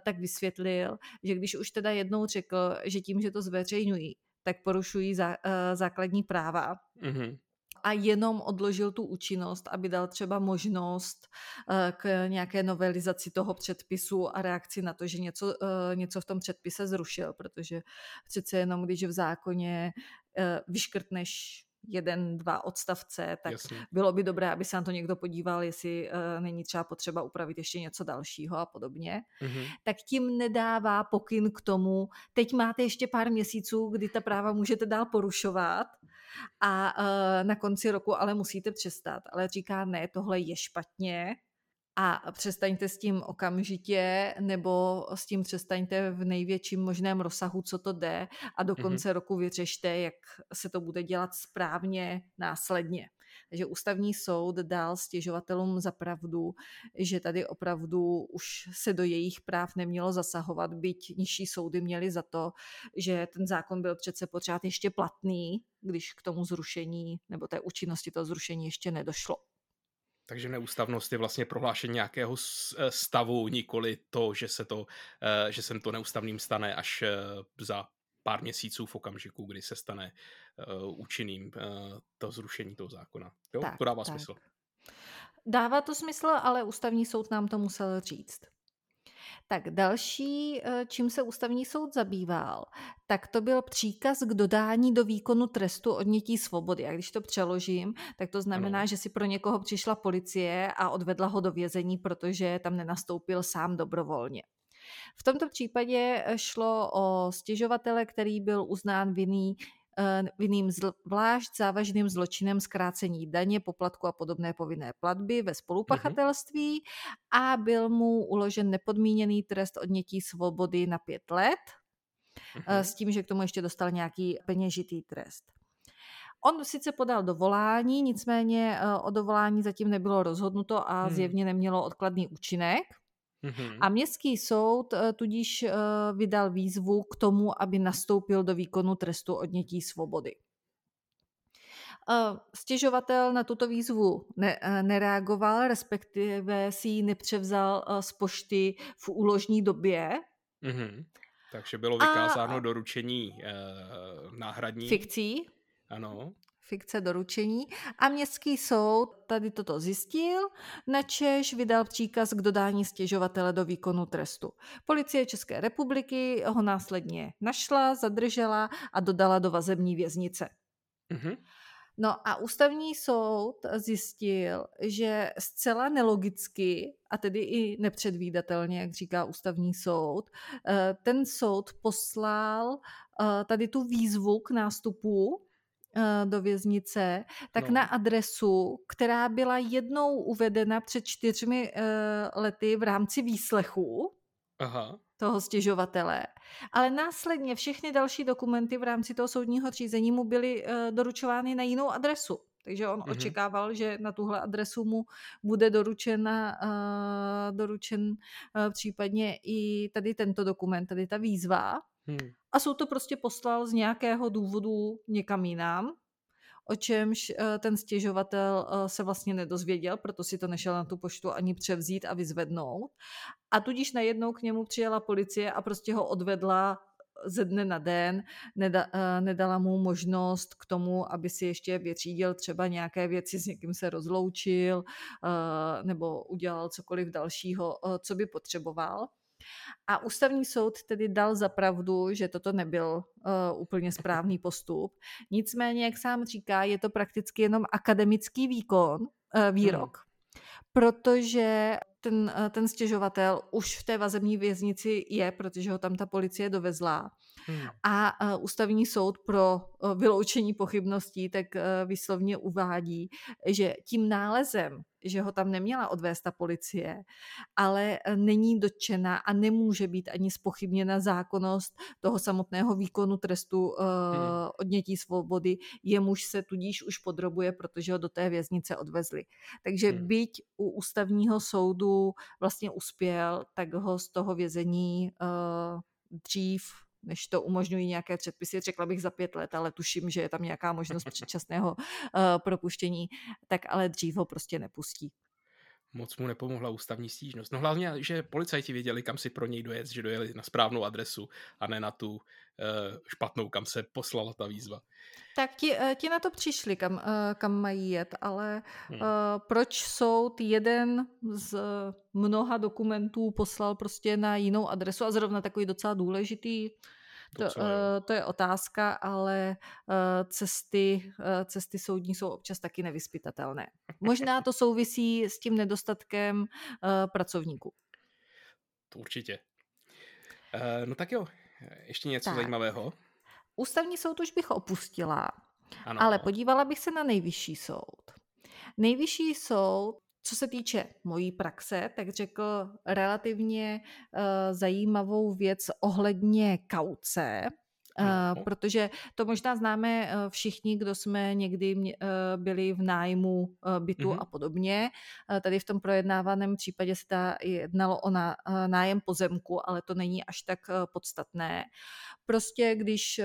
tak 0.05 0.19
vysvětlil, 0.19 0.97
že 1.23 1.36
když 1.36 1.55
už 1.55 1.71
teda 1.71 1.91
jednou 1.91 2.25
řekl, 2.25 2.57
že 2.83 3.01
tím, 3.01 3.21
že 3.21 3.31
to 3.31 3.41
zveřejňují, 3.41 4.15
tak 4.43 4.63
porušují 4.63 5.15
zá, 5.15 5.29
uh, 5.29 5.36
základní 5.73 6.23
práva, 6.23 6.75
mm-hmm 7.01 7.38
a 7.84 7.91
jenom 7.91 8.41
odložil 8.41 8.91
tu 8.91 9.04
účinnost, 9.04 9.67
aby 9.72 9.89
dal 9.89 10.08
třeba 10.08 10.39
možnost 10.39 11.28
eh, 11.69 11.93
k 11.98 12.28
nějaké 12.28 12.63
novelizaci 12.63 13.32
toho 13.32 13.54
předpisu 13.54 14.38
a 14.38 14.41
reakci 14.41 14.82
na 14.82 14.93
to, 14.93 15.08
že 15.08 15.17
něco, 15.17 15.54
eh, 15.63 15.96
něco 15.96 16.22
v 16.22 16.26
tom 16.26 16.39
předpise 16.39 16.88
zrušil, 16.88 17.34
protože 17.34 17.82
přece 18.26 18.58
jenom, 18.58 18.86
když 18.86 19.04
v 19.04 19.12
zákoně 19.12 19.93
eh, 20.38 20.62
vyškrtneš 20.67 21.63
jeden, 21.88 22.38
dva 22.38 22.63
odstavce, 22.63 23.38
tak 23.43 23.52
Jasně. 23.52 23.88
bylo 23.91 24.13
by 24.13 24.24
dobré, 24.24 24.52
aby 24.52 24.65
se 24.65 24.78
na 24.78 24.82
to 24.84 24.91
někdo 24.91 25.15
podíval, 25.15 25.63
jestli 25.63 26.10
uh, 26.10 26.43
není 26.43 26.63
třeba 26.63 26.84
potřeba 26.84 27.22
upravit 27.22 27.58
ještě 27.58 27.80
něco 27.80 28.04
dalšího 28.04 28.58
a 28.58 28.65
podobně. 28.65 29.22
Mm-hmm. 29.41 29.65
Tak 29.84 29.98
tím 29.98 30.38
nedává 30.38 31.04
pokyn 31.04 31.52
k 31.52 31.62
tomu, 31.62 32.10
teď 32.34 32.54
máte 32.54 32.84
ještě 32.84 33.08
pár 33.08 33.32
měsíců, 33.32 33.89
kdy 33.89 34.10
ta 34.10 34.22
práva 34.22 34.54
můžete 34.54 34.86
dál 34.86 35.06
porušovat 35.06 35.88
a 36.62 36.98
uh, 37.00 37.48
na 37.48 37.56
konci 37.56 37.91
roku 37.91 38.22
ale 38.22 38.34
musíte 38.34 38.72
přestat. 38.72 39.24
Ale 39.34 39.48
říká, 39.48 39.86
ne, 39.86 40.08
tohle 40.08 40.39
je 40.39 40.56
špatně, 40.56 41.36
a 41.96 42.32
přestaňte 42.32 42.89
s 42.89 42.98
tím 42.98 43.24
okamžitě, 43.26 44.36
nebo 44.39 45.06
s 45.15 45.26
tím 45.26 45.43
přestaňte 45.43 46.12
v 46.12 46.26
největším 46.26 46.82
možném 46.82 47.22
rozsahu, 47.22 47.62
co 47.62 47.78
to 47.78 47.93
jde 47.93 48.28
a 48.58 48.63
do 48.63 48.74
mhm. 48.74 48.82
konce 48.82 49.10
mm-hmm. 49.10 49.13
roku 49.13 49.38
vyřešte, 49.38 49.98
jak 49.98 50.13
se 50.54 50.69
to 50.69 50.82
bude 50.82 51.04
dělat 51.04 51.34
správně 51.34 52.22
následně. 52.38 53.10
Takže 53.53 53.65
ústavní 53.65 54.13
soud 54.13 54.55
dal 54.55 54.97
stěžovatelům 54.97 55.79
za 55.79 55.91
pravdu, 55.91 56.55
že 56.97 57.19
tady 57.19 57.47
opravdu 57.47 58.25
už 58.33 58.45
se 58.73 58.93
do 58.93 59.03
jejich 59.03 59.41
práv 59.41 59.75
nemělo 59.75 60.13
zasahovat, 60.13 60.73
byť 60.73 61.17
nižší 61.17 61.45
soudy 61.45 61.81
měly 61.81 62.11
za 62.11 62.21
to, 62.21 62.51
že 62.97 63.27
ten 63.33 63.47
zákon 63.47 63.81
byl 63.81 63.95
přece 63.95 64.27
pořád 64.27 64.63
ještě 64.63 64.89
platný, 64.89 65.57
když 65.81 66.13
k 66.13 66.21
tomu 66.21 66.45
zrušení 66.45 67.19
nebo 67.29 67.47
té 67.47 67.59
účinnosti 67.59 68.11
toho 68.11 68.25
zrušení 68.25 68.65
ještě 68.65 68.91
nedošlo. 68.91 69.35
Takže 70.25 70.49
neústavnost 70.49 71.11
je 71.11 71.17
vlastně 71.17 71.45
prohlášení 71.45 71.93
nějakého 71.93 72.35
eh, 72.35 72.91
stavu, 72.91 73.47
nikoli 73.47 73.97
to, 74.09 74.33
že 74.33 74.47
se 74.47 74.65
to, 74.65 74.85
eh, 75.21 75.51
že 75.51 75.61
se 75.61 75.79
to 75.79 75.91
neústavným 75.91 76.39
stane 76.39 76.75
až 76.75 77.01
eh, 77.01 77.15
za 77.59 77.87
pár 78.23 78.41
měsíců 78.41 78.86
v 78.86 78.95
okamžiku, 78.95 79.45
kdy 79.45 79.62
se 79.62 79.75
stane 79.75 80.12
účinným 80.86 81.51
to 82.17 82.31
zrušení 82.31 82.75
toho 82.75 82.89
zákona. 82.89 83.31
Jo, 83.53 83.62
tak, 83.62 83.77
to 83.77 83.86
dává 83.86 84.03
tak. 84.03 84.13
smysl. 84.13 84.36
Dává 85.45 85.81
to 85.81 85.95
smysl, 85.95 86.27
ale 86.27 86.63
ústavní 86.63 87.05
soud 87.05 87.31
nám 87.31 87.47
to 87.47 87.59
musel 87.59 88.01
říct. 88.01 88.41
Tak 89.47 89.69
další, 89.69 90.62
eh, 90.63 90.86
čím 90.88 91.09
se 91.09 91.21
ústavní 91.21 91.65
soud 91.65 91.93
zabýval, 91.93 92.65
tak 93.07 93.27
to 93.27 93.41
byl 93.41 93.62
příkaz 93.62 94.19
k 94.19 94.33
dodání 94.33 94.93
do 94.93 95.05
výkonu 95.05 95.47
trestu 95.47 95.93
odnětí 95.93 96.38
svobody. 96.38 96.88
A 96.88 96.93
když 96.93 97.12
to 97.12 97.21
přeložím, 97.21 97.93
tak 98.17 98.29
to 98.29 98.41
znamená, 98.41 98.79
ano. 98.79 98.88
že 98.88 98.97
si 98.97 99.09
pro 99.09 99.25
někoho 99.25 99.59
přišla 99.59 99.95
policie 99.95 100.73
a 100.77 100.89
odvedla 100.89 101.27
ho 101.27 101.41
do 101.41 101.51
vězení, 101.51 101.97
protože 101.97 102.59
tam 102.63 102.77
nenastoupil 102.77 103.43
sám 103.43 103.77
dobrovolně. 103.77 104.43
V 105.19 105.23
tomto 105.23 105.49
případě 105.49 106.26
šlo 106.36 106.91
o 106.93 107.32
stěžovatele, 107.32 108.06
který 108.06 108.41
byl 108.41 108.65
uznán 108.67 109.13
vinný 109.13 109.56
vinným 110.39 110.71
zvlášť 110.71 111.58
závažným 111.58 112.10
zločinem 112.10 112.60
zkrácení 112.60 113.32
daně, 113.32 113.60
poplatku 113.60 114.08
a 114.08 114.12
podobné 114.12 114.54
povinné 114.54 114.93
platby 114.99 115.41
ve 115.41 115.54
spolupachatelství 115.54 116.82
mm-hmm. 116.82 117.39
a 117.41 117.58
byl 117.58 117.89
mu 117.89 118.26
uložen 118.26 118.69
nepodmíněný 118.69 119.43
trest 119.43 119.78
odnětí 119.78 120.21
svobody 120.21 120.88
na 120.88 120.97
pět 120.97 121.32
let 121.32 121.60
mm-hmm. 122.58 122.80
s 122.80 122.95
tím, 122.95 123.12
že 123.12 123.23
k 123.23 123.28
tomu 123.28 123.41
ještě 123.41 123.62
dostal 123.62 123.91
nějaký 123.91 124.38
peněžitý 124.45 125.02
trest. 125.02 125.43
On 126.45 126.65
sice 126.65 126.91
podal 126.91 127.23
dovolání, 127.23 128.02
nicméně 128.02 128.80
o 129.04 129.10
dovolání 129.10 129.62
zatím 129.62 129.89
nebylo 129.89 130.23
rozhodnuto 130.23 130.89
a 130.89 131.04
hmm. 131.04 131.15
zjevně 131.15 131.45
nemělo 131.45 131.84
odkladný 131.84 132.28
účinek. 132.28 132.84
Mm-hmm. 133.43 133.77
A 133.82 133.89
městský 133.89 134.38
soud 134.38 134.93
eh, 134.93 135.13
tudíž 135.13 135.63
eh, 135.63 135.73
vydal 136.13 136.51
výzvu 136.51 137.03
k 137.03 137.15
tomu, 137.15 137.62
aby 137.62 137.79
nastoupil 137.79 138.43
do 138.43 138.56
výkonu 138.56 138.95
trestu 138.95 139.36
odnětí 139.36 139.82
svobody. 139.82 140.36
Eh, 142.10 142.39
stěžovatel 142.56 143.34
na 143.34 143.43
tuto 143.43 143.67
výzvu 143.67 144.27
ne, 144.38 144.60
nereagoval, 144.82 145.67
respektive 145.67 146.71
si 146.71 146.88
ji 146.88 147.03
nepřevzal 147.03 147.86
z 147.99 148.12
pošty 148.12 148.75
v 148.97 149.10
úložní 149.10 149.62
době. 149.62 150.19
Mm-hmm. 150.63 151.06
Takže 151.53 151.77
bylo 151.77 151.97
vykázáno 151.97 152.56
a, 152.56 152.60
doručení 152.60 153.38
eh, 153.43 153.51
náhradní. 154.38 154.88
Fikcí. 154.89 155.49
Ano 155.89 156.34
fikce 156.63 157.02
doručení 157.02 157.67
a 157.99 158.10
městský 158.10 158.58
soud 158.58 159.15
tady 159.28 159.52
toto 159.52 159.80
zjistil, 159.80 160.39
načež 160.88 161.54
vydal 161.54 161.86
příkaz 161.86 162.34
k 162.34 162.41
dodání 162.41 162.86
stěžovatele 162.86 163.54
do 163.54 163.65
výkonu 163.65 164.06
trestu. 164.06 164.54
Policie 164.86 165.26
České 165.26 165.62
republiky 165.62 166.43
ho 166.47 166.62
následně 166.62 167.34
našla, 167.41 167.95
zadržela 167.95 168.69
a 168.93 168.99
dodala 168.99 169.39
do 169.39 169.52
vazební 169.52 169.95
věznice. 169.95 170.49
Mm-hmm. 171.12 171.38
No 171.97 172.28
a 172.28 172.36
ústavní 172.36 172.95
soud 172.95 173.56
zjistil, 173.76 174.65
že 174.82 175.32
zcela 175.39 175.89
nelogicky, 175.89 176.95
a 177.10 177.17
tedy 177.17 177.39
i 177.39 177.82
nepředvídatelně, 177.82 178.82
jak 178.82 178.91
říká 178.91 179.23
ústavní 179.23 179.73
soud, 179.73 180.30
eh, 180.67 180.97
ten 181.04 181.26
soud 181.26 181.69
poslal 181.82 182.80
eh, 183.21 183.45
tady 183.45 183.67
tu 183.67 183.84
výzvu 183.84 184.39
k 184.39 184.52
nástupu 184.52 185.41
do 186.25 186.41
věznice, 186.41 187.25
tak 187.51 187.67
no. 187.67 187.73
na 187.73 187.84
adresu, 187.84 188.77
která 188.88 189.29
byla 189.29 189.58
jednou 189.58 190.15
uvedena 190.17 190.82
před 190.82 191.06
čtyřmi 191.06 191.73
uh, 191.73 192.41
lety 192.41 192.75
v 192.75 192.84
rámci 192.84 193.21
výslechu 193.21 194.13
Aha. 194.60 194.99
toho 195.17 195.41
stěžovatele. 195.41 196.23
Ale 196.71 196.89
následně 196.89 197.56
všechny 197.56 197.91
další 197.91 198.23
dokumenty 198.23 198.77
v 198.77 198.84
rámci 198.84 199.13
toho 199.13 199.27
soudního 199.27 199.71
řízení 199.71 200.12
mu 200.12 200.23
byly 200.23 200.65
uh, 200.65 200.71
doručovány 200.91 201.56
na 201.56 201.63
jinou 201.63 201.89
adresu. 201.89 202.39
Takže 202.63 202.88
on 202.88 202.99
mm-hmm. 202.99 203.12
očekával, 203.12 203.73
že 203.73 203.97
na 204.01 204.12
tuhle 204.12 204.41
adresu 204.41 204.86
mu 204.86 205.03
bude 205.43 205.69
doručena, 205.69 206.58
uh, 206.63 207.58
doručen 207.58 208.01
uh, 208.10 208.15
případně 208.73 209.39
i 209.43 209.89
tady 209.93 210.13
tento 210.13 210.43
dokument, 210.43 210.86
tady 210.86 211.08
ta 211.08 211.17
výzva. 211.17 211.82
Hmm. 212.07 212.31
A 212.51 212.59
jsou 212.59 212.73
to 212.73 212.87
prostě 212.87 213.17
poslal 213.17 213.67
z 213.67 213.73
nějakého 213.73 214.29
důvodu 214.29 214.99
někam 215.07 215.45
jinam, 215.45 215.93
o 216.69 216.75
čemž 216.75 217.29
eh, 217.29 217.59
ten 217.59 217.77
stěžovatel 217.77 218.67
eh, 218.69 218.89
se 218.89 219.03
vlastně 219.03 219.33
nedozvěděl, 219.33 219.97
proto 219.97 220.23
si 220.23 220.37
to 220.37 220.47
nešel 220.47 220.73
na 220.73 220.85
tu 220.85 220.97
poštu 220.97 221.31
ani 221.31 221.53
převzít 221.53 222.05
a 222.05 222.13
vyzvednout. 222.13 222.91
A 223.51 223.59
tudíž 223.59 223.93
najednou 223.93 224.33
k 224.33 224.41
němu 224.41 224.63
přijela 224.63 224.99
policie 224.99 225.51
a 225.51 225.61
prostě 225.61 225.93
ho 225.93 226.07
odvedla 226.07 226.77
ze 227.25 227.45
dne 227.45 227.65
na 227.65 227.79
den, 227.79 228.23
neda, 228.55 228.85
eh, 228.93 229.21
nedala 229.21 229.57
mu 229.57 229.77
možnost 229.77 230.53
k 230.53 230.65
tomu, 230.65 231.13
aby 231.13 231.29
si 231.29 231.45
ještě 231.45 231.77
vyřídil 231.77 232.33
třeba 232.33 232.67
nějaké 232.67 233.07
věci, 233.07 233.39
s 233.39 233.45
někým 233.45 233.73
se 233.73 233.89
rozloučil 233.89 234.83
nebo 235.83 236.23
udělal 236.23 236.69
cokoliv 236.69 237.07
dalšího, 237.07 237.75
co 237.99 238.15
by 238.15 238.25
potřeboval. 238.25 239.07
A 239.88 240.03
ústavní 240.03 240.45
soud 240.45 240.84
tedy 240.84 241.08
dal 241.08 241.36
za 241.36 241.49
pravdu, 241.49 242.13
že 242.13 242.27
toto 242.27 242.51
nebyl 242.51 243.03
uh, 243.25 243.62
úplně 243.62 243.91
správný 243.91 244.38
postup. 244.38 244.99
Nicméně, 245.32 245.86
jak 245.86 245.97
sám 245.97 246.25
říká, 246.25 246.63
je 246.63 246.77
to 246.77 246.89
prakticky 246.89 247.41
jenom 247.41 247.63
akademický 247.71 248.47
výkon, 248.47 249.01
uh, 249.01 249.08
výrok, 249.51 249.97
hmm. 249.97 250.43
protože 250.73 251.77
ten, 252.01 252.13
uh, 252.13 252.49
ten 252.49 252.67
stěžovatel 252.67 253.41
už 253.51 253.77
v 253.79 253.84
té 253.84 253.97
vazební 253.97 254.38
věznici 254.38 255.06
je, 255.10 255.32
protože 255.32 255.71
ho 255.71 255.77
tam 255.77 255.95
ta 255.95 256.06
policie 256.06 256.49
dovezla. 256.49 257.12
Hmm. 257.45 257.67
A 257.84 258.21
uh, 258.36 258.43
ústavní 258.43 258.86
soud 258.86 259.17
pro 259.17 259.62
uh, 259.79 259.99
vyloučení 259.99 260.53
pochybností 260.53 261.29
tak 261.29 261.45
uh, 261.56 261.62
výslovně 261.89 262.38
uvádí, 262.38 263.10
že 263.47 263.73
tím 263.86 264.10
nálezem, 264.10 264.84
že 265.03 265.21
ho 265.21 265.31
tam 265.31 265.51
neměla 265.51 265.87
odvést 265.87 266.21
ta 266.21 266.31
policie, 266.31 267.03
ale 267.55 267.99
není 268.15 268.59
dotčena 268.59 269.17
a 269.17 269.33
nemůže 269.33 269.87
být 269.87 270.09
ani 270.13 270.31
spochybněna 270.31 270.99
zákonnost 270.99 271.73
toho 272.01 272.19
samotného 272.19 272.75
výkonu 272.75 273.17
trestu 273.17 273.67
uh, 273.67 273.75
hmm. 273.77 274.49
odnětí 274.59 274.97
svobody, 274.97 275.57
jemuž 275.83 276.23
se 276.23 276.43
tudíž 276.43 276.83
už 276.83 276.97
podrobuje, 276.97 277.51
protože 277.51 277.91
ho 277.91 277.97
do 277.97 278.09
té 278.09 278.29
věznice 278.29 278.77
odvezli. 278.77 279.23
Takže 279.63 279.91
hmm. 279.91 280.07
byť 280.07 280.41
u 280.57 280.69
ústavního 280.69 281.39
soudu 281.39 282.11
vlastně 282.39 282.71
uspěl, 282.71 283.45
tak 283.53 283.73
ho 283.73 283.99
z 283.99 284.09
toho 284.09 284.35
vězení 284.35 285.11
uh, 285.21 285.81
dřív 286.11 286.63
než 287.03 287.27
to 287.27 287.41
umožňují 287.41 287.87
nějaké 287.87 288.17
předpisy, 288.17 288.59
řekla 288.59 288.85
bych 288.85 289.01
za 289.01 289.11
pět 289.11 289.35
let, 289.35 289.55
ale 289.55 289.71
tuším, 289.71 290.09
že 290.09 290.21
je 290.21 290.29
tam 290.29 290.41
nějaká 290.41 290.73
možnost 290.73 291.03
předčasného 291.03 291.75
uh, 291.75 292.21
propuštění, 292.37 293.07
tak 293.47 293.61
ale 293.69 293.89
dřív 293.89 294.15
ho 294.15 294.25
prostě 294.25 294.59
nepustí. 294.59 295.11
Moc 295.93 296.17
mu 296.17 296.27
nepomohla 296.27 296.69
ústavní 296.69 297.10
stížnost. 297.10 297.51
No 297.51 297.60
hlavně, 297.60 297.93
že 297.97 298.23
policajti 298.23 298.73
věděli, 298.73 299.03
kam 299.03 299.17
si 299.17 299.29
pro 299.29 299.45
něj 299.45 299.63
dojet, 299.63 299.88
že 299.88 300.01
dojeli 300.01 300.34
na 300.34 300.43
správnou 300.43 300.84
adresu 300.84 301.29
a 301.60 301.67
ne 301.67 301.79
na 301.79 301.91
tu 301.91 302.12
uh, 302.12 302.19
špatnou, 303.08 303.49
kam 303.49 303.65
se 303.65 303.84
poslala 303.84 304.34
ta 304.34 304.47
výzva. 304.47 304.82
Tak 305.36 305.56
ti, 305.56 305.77
eh, 305.77 305.95
ti 305.95 306.10
na 306.10 306.19
to 306.19 306.32
přišli, 306.32 306.75
kam, 306.75 307.01
eh, 307.03 307.36
kam 307.36 307.51
mají 307.62 307.89
jet, 307.89 308.15
ale 308.21 308.63
hmm. 308.89 309.01
uh, 309.01 309.08
proč 309.47 309.84
soud 309.84 310.41
jeden 310.41 311.08
z 311.32 311.58
mnoha 312.13 312.58
dokumentů 312.58 313.32
poslal 313.32 313.75
prostě 313.75 314.17
na 314.17 314.36
jinou 314.36 314.69
adresu 314.69 315.06
a 315.06 315.12
zrovna 315.12 315.41
takový 315.41 315.65
docela 315.65 315.93
důležitý, 315.93 316.69
to, 317.38 317.43
uh, 317.43 318.06
to 318.06 318.13
je 318.13 318.26
otázka, 318.26 318.91
ale 318.91 319.58
uh, 319.86 319.96
cesty, 320.30 321.13
uh, 321.19 321.26
cesty 321.46 321.80
soudní 321.80 322.15
jsou 322.15 322.30
občas 322.30 322.60
taky 322.60 322.84
nevyspytatelné. 322.84 323.67
Možná 324.00 324.41
to 324.41 324.54
souvisí 324.54 325.24
s 325.24 325.39
tím 325.39 325.58
nedostatkem 325.58 326.39
uh, 326.39 326.48
pracovníků. 327.13 327.74
To 328.89 329.00
určitě. 329.00 329.39
Uh, 330.54 330.86
no 330.86 330.96
tak 330.96 331.12
jo, 331.12 331.26
ještě 331.86 332.10
něco 332.10 332.30
tak. 332.30 332.36
zajímavého. 332.36 332.93
Ústavní 333.56 333.98
soud 333.98 334.19
už 334.19 334.32
bych 334.32 334.52
opustila, 334.52 335.28
ano. 335.86 336.02
ale 336.02 336.19
podívala 336.19 336.65
bych 336.65 336.80
se 336.80 336.91
na 336.91 337.04
nejvyšší 337.04 337.56
soud. 337.56 338.12
Nejvyšší 338.78 339.36
soud, 339.36 340.00
co 340.23 340.36
se 340.36 340.47
týče 340.47 340.86
mojí 341.03 341.31
praxe, 341.31 341.89
tak 341.95 342.09
řekl 342.09 342.43
relativně 342.86 343.81
uh, 343.83 344.21
zajímavou 344.51 345.33
věc 345.33 345.59
ohledně 345.79 346.59
kauce, 346.75 347.41
Uh, 347.99 348.43
protože 348.43 348.89
to 349.15 349.25
možná 349.25 349.55
známe 349.55 350.03
uh, 350.03 350.29
všichni, 350.29 350.77
kdo 350.77 350.95
jsme 350.95 351.36
někdy 351.36 351.75
uh, 351.75 351.91
byli 352.36 352.73
v 352.73 352.81
nájmu 352.81 353.55
bytu 353.79 354.09
mm-hmm. 354.09 354.17
a 354.21 354.25
podobně. 354.25 354.89
Tady 355.43 355.59
v 355.59 355.63
tom 355.63 355.79
projednávaném 355.79 356.55
případě 356.55 356.95
se 356.95 357.07
ta 357.07 357.38
jednalo 357.43 357.99
o 358.01 358.09
nájem 358.67 359.01
pozemku, 359.05 359.69
ale 359.69 359.81
to 359.81 359.93
není 359.93 360.23
až 360.23 360.41
tak 360.41 360.59
podstatné. 360.93 361.65
Prostě 362.25 362.75
když, 362.75 363.21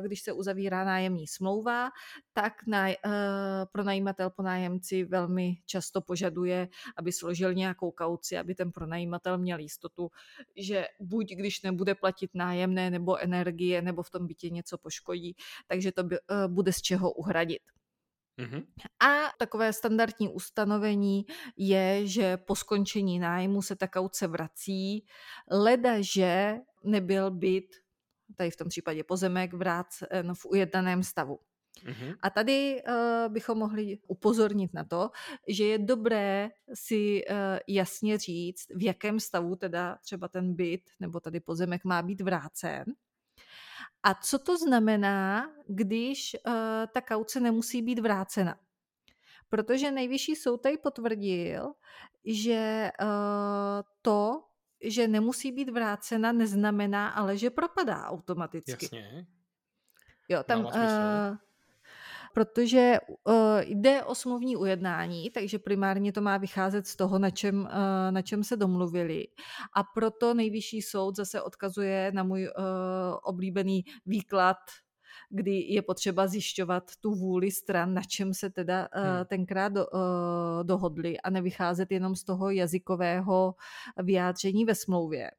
když 0.00 0.22
se 0.22 0.32
uzavírá 0.32 0.84
nájemní 0.84 1.26
smlouva, 1.26 1.90
tak 2.32 2.52
na, 2.66 2.88
pronajímatel 3.72 4.30
po 4.30 4.42
nájemci 4.42 5.04
velmi 5.04 5.54
často 5.66 6.00
požaduje, 6.00 6.68
aby 6.96 7.12
složil 7.12 7.54
nějakou 7.54 7.90
kauci, 7.90 8.38
aby 8.38 8.54
ten 8.54 8.72
pronajímatel 8.72 9.38
měl 9.38 9.58
jistotu, 9.58 10.10
že 10.56 10.86
buď 11.00 11.32
když 11.32 11.62
nebude 11.62 11.94
platit 11.94 12.30
nájemné 12.34 12.90
nebo 12.90 13.18
energie, 13.18 13.82
nebo 13.82 14.02
v 14.02 14.10
tom 14.10 14.26
bytě 14.26 14.50
něco 14.50 14.78
poškodí, 14.78 15.36
takže 15.66 15.92
to 15.92 16.04
by, 16.04 16.18
uh, 16.20 16.54
bude 16.54 16.72
z 16.72 16.80
čeho 16.82 17.12
uhradit. 17.12 17.62
Mm-hmm. 18.38 18.66
A 19.00 19.32
takové 19.38 19.72
standardní 19.72 20.28
ustanovení 20.28 21.26
je, 21.56 22.06
že 22.06 22.36
po 22.36 22.56
skončení 22.56 23.18
nájmu 23.18 23.62
se 23.62 23.76
ta 23.76 23.88
kauce 23.88 24.26
vrací, 24.26 25.06
leda, 25.50 25.94
že 26.00 26.54
nebyl 26.84 27.30
byt, 27.30 27.81
tady 28.36 28.50
v 28.50 28.56
tom 28.56 28.68
případě 28.68 29.04
pozemek, 29.04 29.54
vrácen 29.54 30.34
v 30.34 30.46
ujednaném 30.46 31.02
stavu. 31.02 31.38
Mm-hmm. 31.86 32.16
A 32.22 32.30
tady 32.30 32.82
uh, 32.88 33.32
bychom 33.32 33.58
mohli 33.58 33.98
upozornit 34.06 34.74
na 34.74 34.84
to, 34.84 35.10
že 35.48 35.64
je 35.64 35.78
dobré 35.78 36.50
si 36.74 37.24
uh, 37.30 37.36
jasně 37.68 38.18
říct, 38.18 38.66
v 38.74 38.82
jakém 38.84 39.20
stavu 39.20 39.56
teda 39.56 39.98
třeba 40.02 40.28
ten 40.28 40.54
byt 40.54 40.90
nebo 41.00 41.20
tady 41.20 41.40
pozemek 41.40 41.84
má 41.84 42.02
být 42.02 42.20
vrácen 42.20 42.84
A 44.02 44.14
co 44.14 44.38
to 44.38 44.58
znamená, 44.58 45.50
když 45.68 46.36
uh, 46.46 46.52
ta 46.92 47.00
kauce 47.00 47.40
nemusí 47.40 47.82
být 47.82 47.98
vrácena? 47.98 48.58
Protože 49.48 49.90
nejvyšší 49.90 50.36
soud 50.36 50.56
tady 50.56 50.78
potvrdil, 50.78 51.72
že 52.24 52.90
to, 54.02 54.44
že 54.84 55.08
nemusí 55.08 55.52
být 55.52 55.68
vrácena, 55.68 56.32
neznamená 56.32 57.08
ale, 57.08 57.36
že 57.36 57.50
propadá 57.50 58.06
automaticky. 58.06 58.72
Jasně. 58.82 59.26
Jo, 60.28 60.42
tam, 60.42 60.64
uh, 60.64 60.72
protože 62.34 62.98
uh, 63.24 63.34
jde 63.60 64.04
o 64.04 64.14
smluvní 64.14 64.56
ujednání, 64.56 65.30
takže 65.30 65.58
primárně 65.58 66.12
to 66.12 66.20
má 66.20 66.36
vycházet 66.36 66.86
z 66.86 66.96
toho, 66.96 67.18
na 67.18 67.30
čem, 67.30 67.60
uh, 67.60 67.68
na 68.10 68.22
čem 68.22 68.44
se 68.44 68.56
domluvili. 68.56 69.24
A 69.74 69.82
proto 69.82 70.34
nejvyšší 70.34 70.82
soud 70.82 71.16
zase 71.16 71.42
odkazuje 71.42 72.12
na 72.14 72.22
můj 72.22 72.42
uh, 72.42 72.64
oblíbený 73.22 73.84
výklad 74.06 74.56
kdy 75.32 75.66
je 75.68 75.82
potřeba 75.82 76.26
zjišťovat 76.26 76.96
tu 77.00 77.14
vůli 77.14 77.50
stran, 77.50 77.94
na 77.94 78.02
čem 78.02 78.34
se 78.34 78.50
teda 78.50 78.88
uh, 78.96 79.24
tenkrát 79.26 79.68
do, 79.68 79.86
uh, 79.86 80.00
dohodli 80.62 81.20
a 81.20 81.30
nevycházet 81.30 81.90
jenom 81.90 82.16
z 82.16 82.24
toho 82.24 82.50
jazykového 82.50 83.54
vyjádření 84.02 84.64
ve 84.64 84.74
smlouvě. 84.74 85.30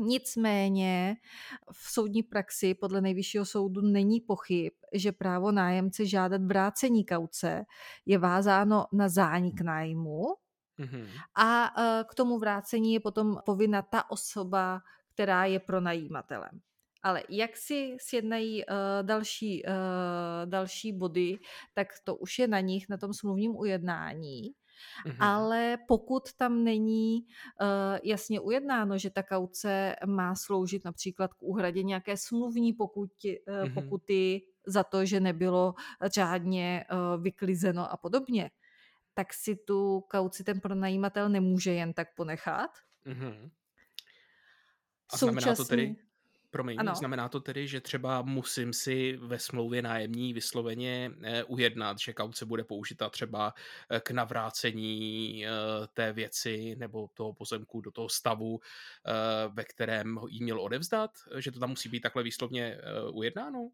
Nicméně 0.00 1.16
v 1.72 1.90
soudní 1.92 2.22
praxi 2.22 2.74
podle 2.74 3.00
nejvyššího 3.00 3.44
soudu 3.44 3.80
není 3.80 4.20
pochyb, 4.20 4.72
že 4.92 5.12
právo 5.12 5.52
nájemce 5.52 6.06
žádat 6.06 6.42
vrácení 6.42 7.04
kauce 7.04 7.64
je 8.06 8.18
vázáno 8.18 8.86
na 8.92 9.08
zánik 9.08 9.60
nájmu 9.60 10.24
mm-hmm. 10.78 11.06
a 11.34 11.72
k 12.04 12.14
tomu 12.14 12.38
vrácení 12.38 12.94
je 12.94 13.00
potom 13.00 13.38
povinna 13.46 13.82
ta 13.82 14.10
osoba, 14.10 14.80
která 15.14 15.44
je 15.44 15.60
pronajímatelem. 15.60 16.60
Ale 17.02 17.22
jak 17.28 17.56
si 17.56 17.96
sjednají 18.00 18.64
uh, 18.64 18.74
další, 19.02 19.62
uh, 19.64 19.72
další 20.44 20.92
body, 20.92 21.38
tak 21.74 21.88
to 22.04 22.16
už 22.16 22.38
je 22.38 22.48
na 22.48 22.60
nich, 22.60 22.88
na 22.88 22.96
tom 22.96 23.12
smluvním 23.12 23.56
ujednání. 23.56 24.42
Mm-hmm. 25.06 25.16
Ale 25.20 25.78
pokud 25.88 26.32
tam 26.32 26.64
není 26.64 27.26
uh, 27.60 27.98
jasně 28.02 28.40
ujednáno, 28.40 28.98
že 28.98 29.10
ta 29.10 29.22
kauce 29.22 29.96
má 30.06 30.34
sloužit 30.34 30.84
například 30.84 31.34
k 31.34 31.42
úhradě 31.42 31.82
nějaké 31.82 32.16
smluvní 32.16 32.72
pokuty, 32.72 33.42
uh, 33.48 33.54
mm-hmm. 33.54 33.74
pokuty 33.74 34.42
za 34.66 34.84
to, 34.84 35.04
že 35.04 35.20
nebylo 35.20 35.74
řádně 36.02 36.84
uh, 36.92 37.22
vyklizeno 37.22 37.92
a 37.92 37.96
podobně, 37.96 38.50
tak 39.14 39.34
si 39.34 39.56
tu 39.56 40.00
kauci 40.00 40.44
ten 40.44 40.60
pronajímatel 40.60 41.28
nemůže 41.28 41.72
jen 41.72 41.92
tak 41.92 42.14
ponechat. 42.14 42.70
Mm-hmm. 43.06 43.50
A 45.12 45.16
Současný... 45.16 45.40
znamená 45.40 45.56
to 45.56 45.64
tedy, 45.64 45.96
Promiň, 46.50 46.76
ano. 46.80 46.94
znamená 46.94 47.28
to 47.28 47.40
tedy, 47.40 47.68
že 47.68 47.80
třeba 47.80 48.22
musím 48.22 48.72
si 48.72 49.16
ve 49.16 49.38
smlouvě 49.38 49.82
nájemní 49.82 50.32
vysloveně 50.32 51.10
eh, 51.22 51.44
ujednat, 51.44 51.98
že 51.98 52.12
kauce 52.12 52.46
bude 52.46 52.64
použita 52.64 53.10
třeba 53.10 53.54
eh, 53.90 54.00
k 54.00 54.10
navrácení 54.10 55.46
eh, 55.46 55.50
té 55.94 56.12
věci 56.12 56.76
nebo 56.78 57.08
toho 57.14 57.32
pozemku 57.32 57.80
do 57.80 57.90
toho 57.90 58.08
stavu, 58.08 58.60
ve 59.48 59.64
kterém 59.64 60.20
jí 60.28 60.42
měl 60.42 60.60
odevzdat? 60.60 61.10
Že 61.38 61.52
to 61.52 61.60
tam 61.60 61.70
musí 61.70 61.88
být 61.88 62.00
takhle 62.00 62.22
výslovně 62.22 62.78
ujednáno? 63.12 63.70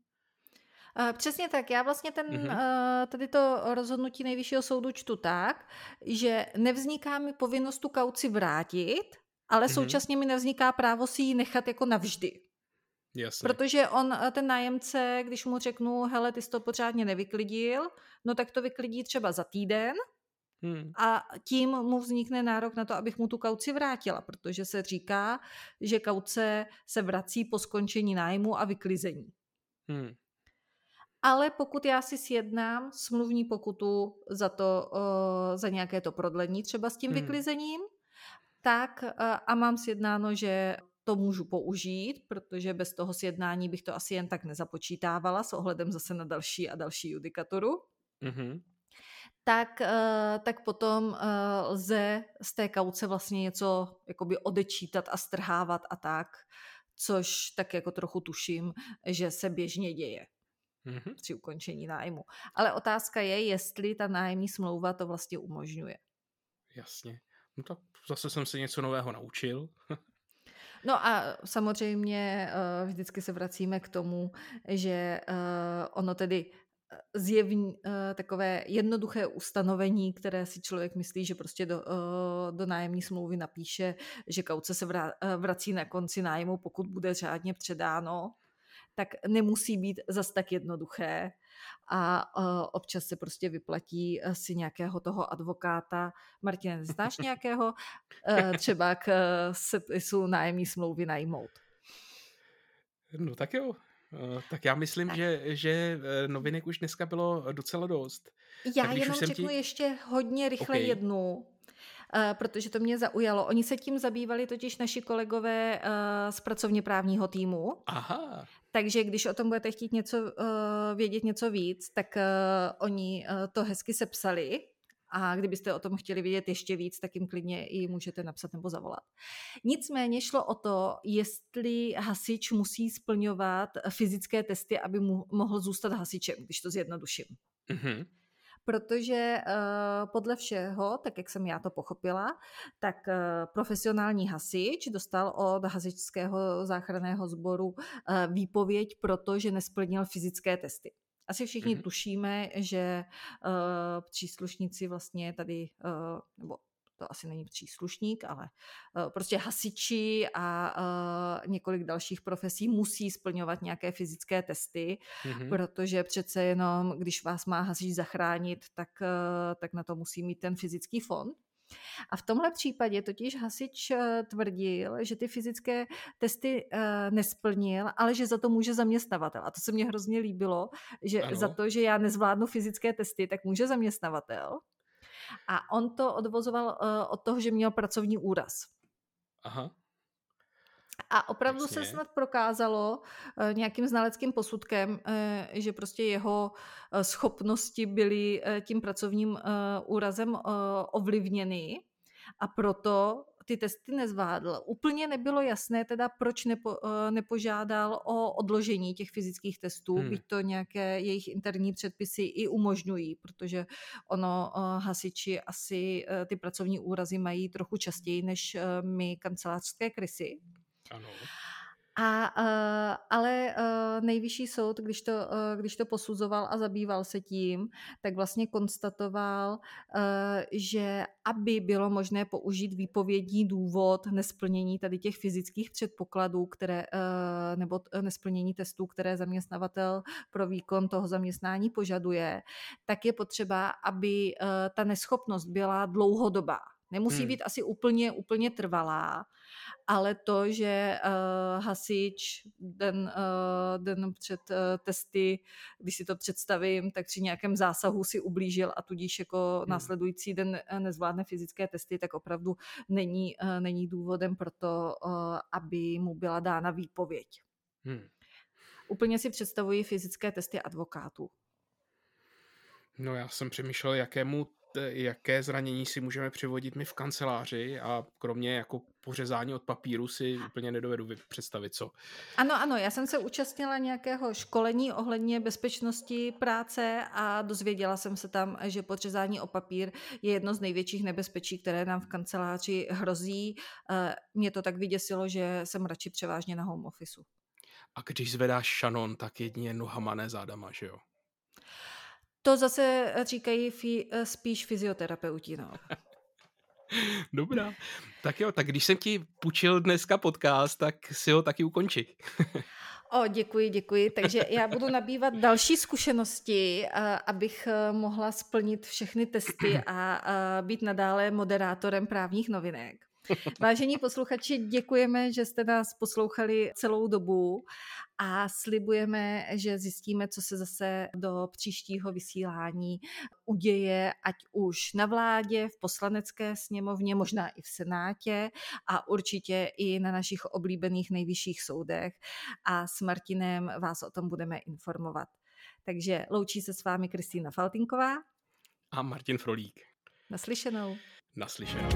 Přesně 1.12 1.48
tak. 1.48 1.70
Já 1.70 1.82
vlastně 1.82 2.12
ten, 2.12 2.26
mm-hmm. 2.26 3.06
tady 3.06 3.28
to 3.28 3.60
rozhodnutí 3.74 4.24
nejvyššího 4.24 4.62
soudu 4.62 4.92
čtu 4.92 5.16
tak, 5.16 5.68
že 6.06 6.46
nevzniká 6.56 7.18
mi 7.18 7.32
povinnost 7.32 7.78
tu 7.78 7.88
kauci 7.88 8.28
vrátit, 8.28 9.16
ale 9.48 9.66
mm-hmm. 9.66 9.74
současně 9.74 10.16
mi 10.16 10.26
nevzniká 10.26 10.72
právo 10.72 11.06
si 11.06 11.22
ji 11.22 11.34
nechat 11.34 11.68
jako 11.68 11.86
navždy. 11.86 12.43
Jasně. 13.14 13.46
Protože 13.46 13.88
on, 13.88 14.12
eh, 14.12 14.30
ten 14.30 14.46
nájemce, 14.46 15.22
když 15.26 15.44
mu 15.44 15.58
řeknu, 15.58 16.02
hele, 16.02 16.32
ty 16.32 16.42
jsi 16.42 16.50
to 16.50 16.60
pořádně 16.60 17.04
nevyklidil, 17.04 17.88
no 18.24 18.34
tak 18.34 18.50
to 18.50 18.62
vyklidí 18.62 19.04
třeba 19.04 19.32
za 19.32 19.44
týden 19.44 19.94
hmm. 20.62 20.92
a 20.98 21.22
tím 21.44 21.70
mu 21.70 21.98
vznikne 21.98 22.42
nárok 22.42 22.74
na 22.74 22.84
to, 22.84 22.94
abych 22.94 23.18
mu 23.18 23.28
tu 23.28 23.38
kauci 23.38 23.72
vrátila, 23.72 24.20
protože 24.20 24.64
se 24.64 24.82
říká, 24.82 25.40
že 25.80 26.00
kauce 26.00 26.66
se 26.86 27.02
vrací 27.02 27.44
po 27.44 27.58
skončení 27.58 28.14
nájmu 28.14 28.60
a 28.60 28.64
vyklizení. 28.64 29.32
Hmm. 29.88 30.14
Ale 31.22 31.50
pokud 31.50 31.84
já 31.84 32.02
si 32.02 32.18
sjednám 32.18 32.92
smluvní 32.92 33.44
pokutu 33.44 34.14
za 34.30 34.48
to, 34.48 34.90
uh, 34.92 35.56
za 35.56 35.68
nějaké 35.68 36.00
to 36.00 36.12
prodlení 36.12 36.62
třeba 36.62 36.90
s 36.90 36.96
tím 36.96 37.10
hmm. 37.10 37.20
vyklizením, 37.20 37.80
tak 38.60 39.02
uh, 39.02 39.10
a 39.46 39.54
mám 39.54 39.78
sjednáno, 39.78 40.34
že 40.34 40.76
to 41.04 41.16
můžu 41.16 41.44
použít, 41.44 42.24
protože 42.28 42.74
bez 42.74 42.94
toho 42.94 43.14
sjednání 43.14 43.68
bych 43.68 43.82
to 43.82 43.94
asi 43.94 44.14
jen 44.14 44.28
tak 44.28 44.44
nezapočítávala 44.44 45.42
s 45.42 45.52
ohledem 45.52 45.92
zase 45.92 46.14
na 46.14 46.24
další 46.24 46.70
a 46.70 46.76
další 46.76 47.10
judikaturu. 47.10 47.70
Mm-hmm. 48.22 48.62
Tak, 49.44 49.68
uh, 49.80 50.44
tak 50.44 50.64
potom 50.64 51.04
uh, 51.04 51.16
lze 51.68 52.24
z 52.42 52.54
té 52.54 52.68
kauce 52.68 53.06
vlastně 53.06 53.42
něco 53.42 53.96
jakoby 54.08 54.38
odečítat 54.38 55.08
a 55.12 55.16
strhávat 55.16 55.82
a 55.90 55.96
tak, 55.96 56.28
což 56.96 57.50
tak 57.50 57.74
jako 57.74 57.90
trochu 57.90 58.20
tuším, 58.20 58.72
že 59.06 59.30
se 59.30 59.50
běžně 59.50 59.94
děje 59.94 60.26
mm-hmm. 60.86 61.14
při 61.14 61.34
ukončení 61.34 61.86
nájmu. 61.86 62.24
Ale 62.54 62.72
otázka 62.72 63.20
je, 63.20 63.44
jestli 63.44 63.94
ta 63.94 64.08
nájemní 64.08 64.48
smlouva 64.48 64.92
to 64.92 65.06
vlastně 65.06 65.38
umožňuje. 65.38 65.98
Jasně. 66.76 67.20
No 67.56 67.62
tak 67.62 67.78
zase 68.08 68.30
jsem 68.30 68.46
se 68.46 68.58
něco 68.58 68.82
nového 68.82 69.12
naučil. 69.12 69.68
No 70.86 71.06
a 71.06 71.36
samozřejmě 71.44 72.48
uh, 72.82 72.88
vždycky 72.88 73.22
se 73.22 73.32
vracíme 73.32 73.80
k 73.80 73.88
tomu, 73.88 74.30
že 74.68 75.20
uh, 75.28 75.34
ono 75.92 76.14
tedy 76.14 76.46
eh, 76.92 76.98
zjevní, 77.14 77.74
takové 78.14 78.64
jednoduché 78.66 79.26
ustanovení, 79.26 80.12
které 80.12 80.46
si 80.46 80.60
člověk 80.60 80.94
myslí, 80.94 81.24
že 81.24 81.34
prostě 81.34 81.66
do, 81.66 81.84
do 82.50 82.66
nájemní 82.66 83.02
smlouvy 83.02 83.36
napíše, 83.36 83.94
že 84.26 84.42
kauce 84.42 84.74
se 84.74 84.86
vra, 84.86 85.12
vrací 85.36 85.72
na 85.72 85.84
konci 85.84 86.22
nájmu, 86.22 86.56
pokud 86.56 86.86
bude 86.86 87.14
řádně 87.14 87.54
předáno, 87.54 88.30
tak 88.94 89.08
nemusí 89.28 89.78
být 89.78 90.00
zas 90.08 90.32
tak 90.32 90.52
jednoduché 90.52 91.32
a 91.90 92.24
občas 92.74 93.04
se 93.04 93.16
prostě 93.16 93.48
vyplatí 93.48 94.20
uh, 94.20 94.32
si 94.32 94.54
nějakého 94.54 95.00
toho 95.00 95.32
advokáta. 95.32 96.12
Martin, 96.42 96.84
znáš 96.84 97.18
nějakého? 97.22 97.74
Uh, 98.28 98.52
třeba 98.52 98.94
k 98.94 99.08
uh, 99.08 99.52
sepisu 99.52 100.26
nájemní 100.26 100.66
smlouvy 100.66 101.06
najmout. 101.06 101.50
No 103.18 103.34
tak 103.34 103.54
jo. 103.54 103.72
Tak 104.50 104.64
já 104.64 104.74
myslím, 104.74 105.10
že, 105.14 105.40
že 105.44 106.00
novinek 106.26 106.66
už 106.66 106.78
dneska 106.78 107.06
bylo 107.06 107.52
docela 107.52 107.86
dost. 107.86 108.30
Já 108.76 108.84
tak 108.84 108.96
jenom 108.96 109.16
řeknu 109.16 109.48
ti... 109.48 109.54
ještě 109.54 109.98
hodně 110.06 110.48
rychle 110.48 110.76
okay. 110.76 110.88
jednu, 110.88 111.46
protože 112.32 112.70
to 112.70 112.78
mě 112.78 112.98
zaujalo. 112.98 113.46
Oni 113.46 113.64
se 113.64 113.76
tím 113.76 113.98
zabývali 113.98 114.46
totiž 114.46 114.78
naši 114.78 115.02
kolegové 115.02 115.80
uh, 115.80 116.30
z 116.30 116.40
pracovně 116.40 116.82
právního 116.82 117.28
týmu. 117.28 117.82
Aha. 117.86 118.46
Takže 118.70 119.04
když 119.04 119.26
o 119.26 119.34
tom 119.34 119.48
budete 119.48 119.70
chtít 119.70 119.92
něco 119.92 120.18
uh, 120.18 120.28
vědět 120.94 121.24
něco 121.24 121.50
víc, 121.50 121.90
tak 121.90 122.18
oni 122.80 123.26
to 123.52 123.64
hezky 123.64 123.94
sepsali 123.94 124.60
a 125.08 125.36
kdybyste 125.36 125.74
o 125.74 125.78
tom 125.78 125.96
chtěli 125.96 126.22
vědět 126.22 126.48
ještě 126.48 126.76
víc, 126.76 127.00
tak 127.00 127.14
jim 127.14 127.28
klidně 127.28 127.66
i 127.66 127.88
můžete 127.88 128.22
napsat 128.22 128.52
nebo 128.52 128.70
zavolat. 128.70 129.02
Nicméně 129.64 130.20
šlo 130.20 130.44
o 130.44 130.54
to, 130.54 130.96
jestli 131.04 131.92
hasič 131.92 132.52
musí 132.52 132.90
splňovat 132.90 133.70
fyzické 133.88 134.42
testy, 134.42 134.80
aby 134.80 135.00
mu 135.00 135.24
mohl 135.32 135.60
zůstat 135.60 135.92
hasičem, 135.92 136.36
když 136.38 136.60
to 136.60 136.70
zjednoduším. 136.70 137.26
Mm-hmm 137.70 138.06
protože 138.64 139.38
uh, 139.46 140.10
podle 140.12 140.36
všeho, 140.36 140.98
tak 140.98 141.18
jak 141.18 141.30
jsem 141.30 141.46
já 141.46 141.58
to 141.58 141.70
pochopila, 141.70 142.38
tak 142.78 142.96
uh, 143.08 143.14
profesionální 143.54 144.28
hasič 144.28 144.88
dostal 144.88 145.28
od 145.36 145.64
hasičského 145.64 146.66
záchranného 146.66 147.28
sboru 147.28 147.66
uh, 147.66 147.74
výpověď, 148.32 148.96
protože 149.00 149.50
nesplnil 149.50 150.04
fyzické 150.04 150.56
testy. 150.56 150.92
Asi 151.28 151.46
všichni 151.46 151.76
mm-hmm. 151.76 151.82
tušíme, 151.82 152.48
že 152.54 153.04
uh, 153.04 153.52
příslušníci 154.10 154.88
vlastně 154.88 155.32
tady, 155.32 155.66
uh, 155.84 156.20
nebo 156.38 156.56
to 156.96 157.10
asi 157.10 157.28
není 157.28 157.44
příslušník, 157.44 158.24
ale 158.24 158.48
uh, 158.96 159.10
prostě 159.10 159.36
hasiči 159.36 160.26
a 160.34 160.76
uh, 160.78 161.50
několik 161.50 161.84
dalších 161.84 162.20
profesí 162.20 162.68
musí 162.68 163.10
splňovat 163.10 163.62
nějaké 163.62 163.92
fyzické 163.92 164.42
testy, 164.42 164.98
mm-hmm. 165.24 165.48
protože 165.48 166.04
přece 166.04 166.42
jenom, 166.42 166.98
když 166.98 167.24
vás 167.24 167.46
má 167.46 167.60
hasič 167.60 167.94
zachránit, 167.94 168.64
tak, 168.74 168.88
uh, 169.00 169.06
tak 169.60 169.72
na 169.72 169.82
to 169.84 169.96
musí 169.96 170.22
mít 170.22 170.40
ten 170.40 170.56
fyzický 170.56 171.00
fond. 171.00 171.36
A 172.10 172.16
v 172.16 172.22
tomhle 172.22 172.50
případě 172.50 173.02
totiž 173.02 173.36
hasič 173.36 173.92
tvrdil, 174.30 175.04
že 175.04 175.16
ty 175.16 175.28
fyzické 175.28 175.86
testy 176.18 176.68
nesplnil, 177.10 177.90
ale 177.96 178.14
že 178.14 178.26
za 178.26 178.38
to 178.38 178.48
může 178.48 178.74
zaměstnavatel. 178.74 179.42
A 179.44 179.50
to 179.50 179.60
se 179.60 179.72
mně 179.72 179.84
hrozně 179.84 180.18
líbilo, 180.18 180.70
že 181.02 181.22
ano. 181.22 181.36
za 181.36 181.48
to, 181.48 181.68
že 181.68 181.80
já 181.80 181.98
nezvládnu 181.98 182.46
fyzické 182.46 182.92
testy, 182.92 183.26
tak 183.26 183.44
může 183.44 183.66
zaměstnavatel. 183.66 184.58
A 185.48 185.72
on 185.72 185.96
to 185.96 186.14
odvozoval 186.14 186.66
uh, 186.66 186.88
od 187.08 187.22
toho, 187.22 187.40
že 187.40 187.50
měl 187.50 187.70
pracovní 187.70 188.18
úraz. 188.18 188.52
Aha. 189.44 189.70
A 191.10 191.28
opravdu 191.28 191.62
Jasně. 191.62 191.84
se 191.84 191.90
snad 191.90 192.08
prokázalo 192.14 192.98
uh, 192.98 193.54
nějakým 193.54 193.88
znaleckým 193.88 194.32
posudkem, 194.32 194.90
uh, 194.90 194.98
že 195.52 195.72
prostě 195.72 196.04
jeho 196.04 196.52
schopnosti 197.02 197.86
byly 197.86 198.42
tím 198.66 198.80
pracovním 198.80 199.38
úrazem 199.86 200.38
ovlivněny 200.92 201.84
a 202.40 202.48
proto 202.48 203.24
ty 203.44 203.56
testy 203.56 203.92
nezvládl. 203.92 204.60
Úplně 204.66 205.06
nebylo 205.06 205.40
jasné 205.40 205.84
teda, 205.84 206.08
proč 206.08 206.44
nepo, 206.44 206.76
nepožádal 207.10 208.00
o 208.04 208.32
odložení 208.32 208.94
těch 208.94 209.10
fyzických 209.10 209.58
testů, 209.58 209.96
hmm. 209.96 210.10
byť 210.10 210.20
to 210.26 210.40
nějaké 210.40 211.00
jejich 211.00 211.28
interní 211.28 211.72
předpisy 211.72 212.22
i 212.22 212.48
umožňují, 212.48 213.14
protože 213.14 213.66
ono 214.10 214.52
hasiči 214.78 215.40
asi 215.40 216.06
ty 216.26 216.36
pracovní 216.36 216.80
úrazy 216.80 217.18
mají 217.18 217.48
trochu 217.48 217.76
častěji 217.76 218.22
než 218.22 218.56
my 218.82 219.16
kancelářské 219.16 219.90
krysy. 219.90 220.38
Ano. 220.90 221.08
A, 221.96 222.36
uh, 222.38 222.96
ale 223.10 223.54
uh, 223.58 224.04
nejvyšší 224.04 224.46
soud, 224.46 224.80
když 224.80 225.02
to, 225.02 225.12
uh, 225.12 225.60
když 225.60 225.76
to 225.76 225.86
posuzoval 225.86 226.48
a 226.50 226.58
zabýval 226.58 227.04
se 227.04 227.20
tím, 227.20 227.68
tak 228.02 228.14
vlastně 228.14 228.46
konstatoval, 228.46 229.58
že 230.52 231.04
aby 231.24 231.60
bylo 231.60 231.90
možné 231.90 232.24
použít 232.24 232.74
výpovědní 232.74 233.48
důvod 233.48 234.06
nesplnění 234.06 234.78
tady 234.78 234.98
těch 234.98 235.16
fyzických 235.16 235.70
předpokladů, 235.70 236.46
které, 236.46 236.86
nebo 237.56 237.80
nesplnění 238.00 238.54
testů, 238.54 238.86
které 238.86 239.16
zaměstnavatel 239.16 240.02
pro 240.30 240.46
výkon 240.46 240.88
toho 240.88 241.08
zaměstnání 241.08 241.70
požaduje, 241.70 242.42
tak 242.86 243.04
je 243.04 243.12
potřeba, 243.12 243.68
aby 243.84 244.34
ta 244.74 244.84
neschopnost 244.84 245.44
byla 245.46 245.86
dlouhodobá. 245.86 246.73
Nemusí 246.94 247.18
hmm. 247.18 247.28
být 247.28 247.42
asi 247.42 247.62
úplně, 247.62 248.12
úplně 248.12 248.50
trvalá, 248.50 249.26
ale 249.86 250.14
to, 250.14 250.52
že 250.52 250.98
uh, 251.04 251.64
hasič 251.64 252.46
den, 252.58 253.12
uh, 253.16 253.84
den 253.84 254.12
před 254.12 254.40
uh, 254.50 254.56
testy, 254.84 255.38
když 255.78 255.96
si 255.96 256.04
to 256.04 256.16
představím, 256.16 256.90
tak 256.90 257.06
při 257.06 257.20
nějakém 257.20 257.56
zásahu 257.56 258.04
si 258.04 258.20
ublížil 258.20 258.72
a 258.76 258.82
tudíž 258.82 259.18
jako 259.18 259.58
hmm. 259.58 259.70
následující 259.70 260.34
den 260.34 260.60
nezvládne 260.78 261.24
fyzické 261.24 261.68
testy, 261.68 261.98
tak 261.98 262.14
opravdu 262.14 262.56
není, 262.88 263.36
uh, 263.36 263.60
není 263.60 263.86
důvodem 263.86 264.36
pro 264.36 264.50
to, 264.50 264.94
uh, 265.04 265.38
aby 265.52 265.98
mu 265.98 266.14
byla 266.14 266.40
dána 266.40 266.70
výpověď. 266.70 267.26
Hmm. 267.84 268.08
Úplně 268.88 269.18
si 269.18 269.30
představuji 269.30 269.82
fyzické 269.82 270.32
testy 270.32 270.60
advokátů. 270.60 271.30
No 272.98 273.14
já 273.14 273.28
jsem 273.28 273.50
přemýšlel, 273.50 273.94
jakému 273.94 274.46
jaké 274.80 275.42
zranění 275.42 275.86
si 275.86 276.00
můžeme 276.00 276.30
přivodit 276.30 276.76
my 276.76 276.84
v 276.84 276.92
kanceláři 276.92 277.80
a 277.80 278.06
kromě 278.18 278.54
jako 278.54 278.80
pořezání 279.00 279.54
od 279.54 279.62
papíru 279.62 280.08
si 280.08 280.38
úplně 280.46 280.72
nedovedu 280.72 281.08
představit, 281.28 281.74
co. 281.74 281.90
Ano, 282.36 282.54
ano, 282.54 282.76
já 282.76 282.90
jsem 282.90 283.06
se 283.06 283.18
účastnila 283.18 283.78
nějakého 283.78 284.34
školení 284.34 284.92
ohledně 284.92 285.40
bezpečnosti 285.40 286.32
práce 286.32 287.04
a 287.12 287.42
dozvěděla 287.42 287.96
jsem 287.96 288.16
se 288.16 288.28
tam, 288.28 288.58
že 288.62 288.82
podřezání 288.82 289.40
o 289.40 289.46
papír 289.46 289.92
je 290.22 290.32
jedno 290.32 290.54
z 290.54 290.60
největších 290.60 291.04
nebezpečí, 291.04 291.58
které 291.58 291.84
nám 291.84 292.00
v 292.00 292.06
kanceláři 292.06 292.88
hrozí. 292.90 293.56
Eh, 293.90 294.14
mě 294.34 294.50
to 294.50 294.62
tak 294.62 294.76
vyděsilo, 294.76 295.28
že 295.28 295.60
jsem 295.64 295.86
radši 295.86 296.10
převážně 296.10 296.56
na 296.56 296.64
home 296.64 296.86
officeu. 296.86 297.24
A 297.94 298.00
když 298.06 298.32
zvedáš 298.32 298.66
šanon, 298.66 299.16
tak 299.16 299.40
jedině 299.40 299.74
nohama, 299.74 300.14
ne 300.14 300.30
zádama, 300.30 300.70
že 300.72 300.86
jo? 300.86 300.98
To 302.44 302.56
zase 302.56 303.14
říkají 303.22 303.70
fi, 303.70 304.06
spíš 304.24 304.66
fyzioterapeuti, 304.66 305.56
no. 305.56 305.72
Dobrá. 307.32 307.74
Tak 308.22 308.40
jo, 308.40 308.52
tak 308.52 308.66
když 308.66 308.84
jsem 308.84 308.96
ti 308.96 309.24
půjčil 309.40 309.80
dneska 309.80 310.18
podcast, 310.18 310.78
tak 310.78 310.94
si 311.12 311.30
ho 311.30 311.42
taky 311.42 311.64
ukonči. 311.64 312.16
O, 313.12 313.26
děkuji, 313.26 313.68
děkuji. 313.68 314.10
Takže 314.10 314.44
já 314.48 314.68
budu 314.68 314.88
nabývat 314.88 315.34
další 315.34 315.76
zkušenosti, 315.76 316.88
abych 317.26 317.66
e, 317.66 317.92
mohla 317.92 318.32
splnit 318.32 318.86
všechny 318.86 319.26
testy 319.26 319.80
a 319.86 320.22
být 320.62 320.82
nadále 320.82 321.30
moderátorem 321.30 322.06
právních 322.06 322.48
novinek. 322.48 322.96
Vážení 323.60 323.98
posluchači, 323.98 324.58
děkujeme, 324.58 325.32
že 325.32 325.44
jste 325.44 325.64
nás 325.64 325.94
poslouchali 325.94 326.72
celou 326.74 327.08
dobu 327.08 327.64
a 328.18 328.48
slibujeme, 328.48 329.46
že 329.54 329.78
zjistíme, 329.78 330.28
co 330.28 330.42
se 330.42 330.56
zase 330.56 331.08
do 331.16 331.48
příštího 331.52 332.12
vysílání 332.12 333.00
uděje, 333.46 334.12
ať 334.24 334.34
už 334.52 334.92
na 334.94 335.06
vládě, 335.06 335.68
v 335.68 335.80
poslanecké 335.80 336.56
sněmovně, 336.56 337.14
možná 337.14 337.48
i 337.48 337.62
v 337.62 337.66
senátě 337.66 338.50
a 338.86 339.08
určitě 339.08 339.70
i 339.78 340.00
na 340.00 340.12
našich 340.12 340.44
oblíbených 340.44 341.10
nejvyšších 341.10 341.62
soudech 341.62 342.14
a 342.64 342.86
s 342.86 343.00
Martinem 343.00 343.70
vás 343.80 344.02
o 344.02 344.10
tom 344.10 344.28
budeme 344.28 344.58
informovat. 344.58 345.28
Takže 345.84 346.26
loučí 346.30 346.60
se 346.60 346.74
s 346.74 346.84
vámi 346.84 347.08
Kristýna 347.08 347.50
Faltinková 347.50 348.14
a 348.90 349.02
Martin 349.02 349.38
Frolík. 349.38 349.80
Naslyšenou. 350.30 350.96
Naslyšenou. 351.36 351.88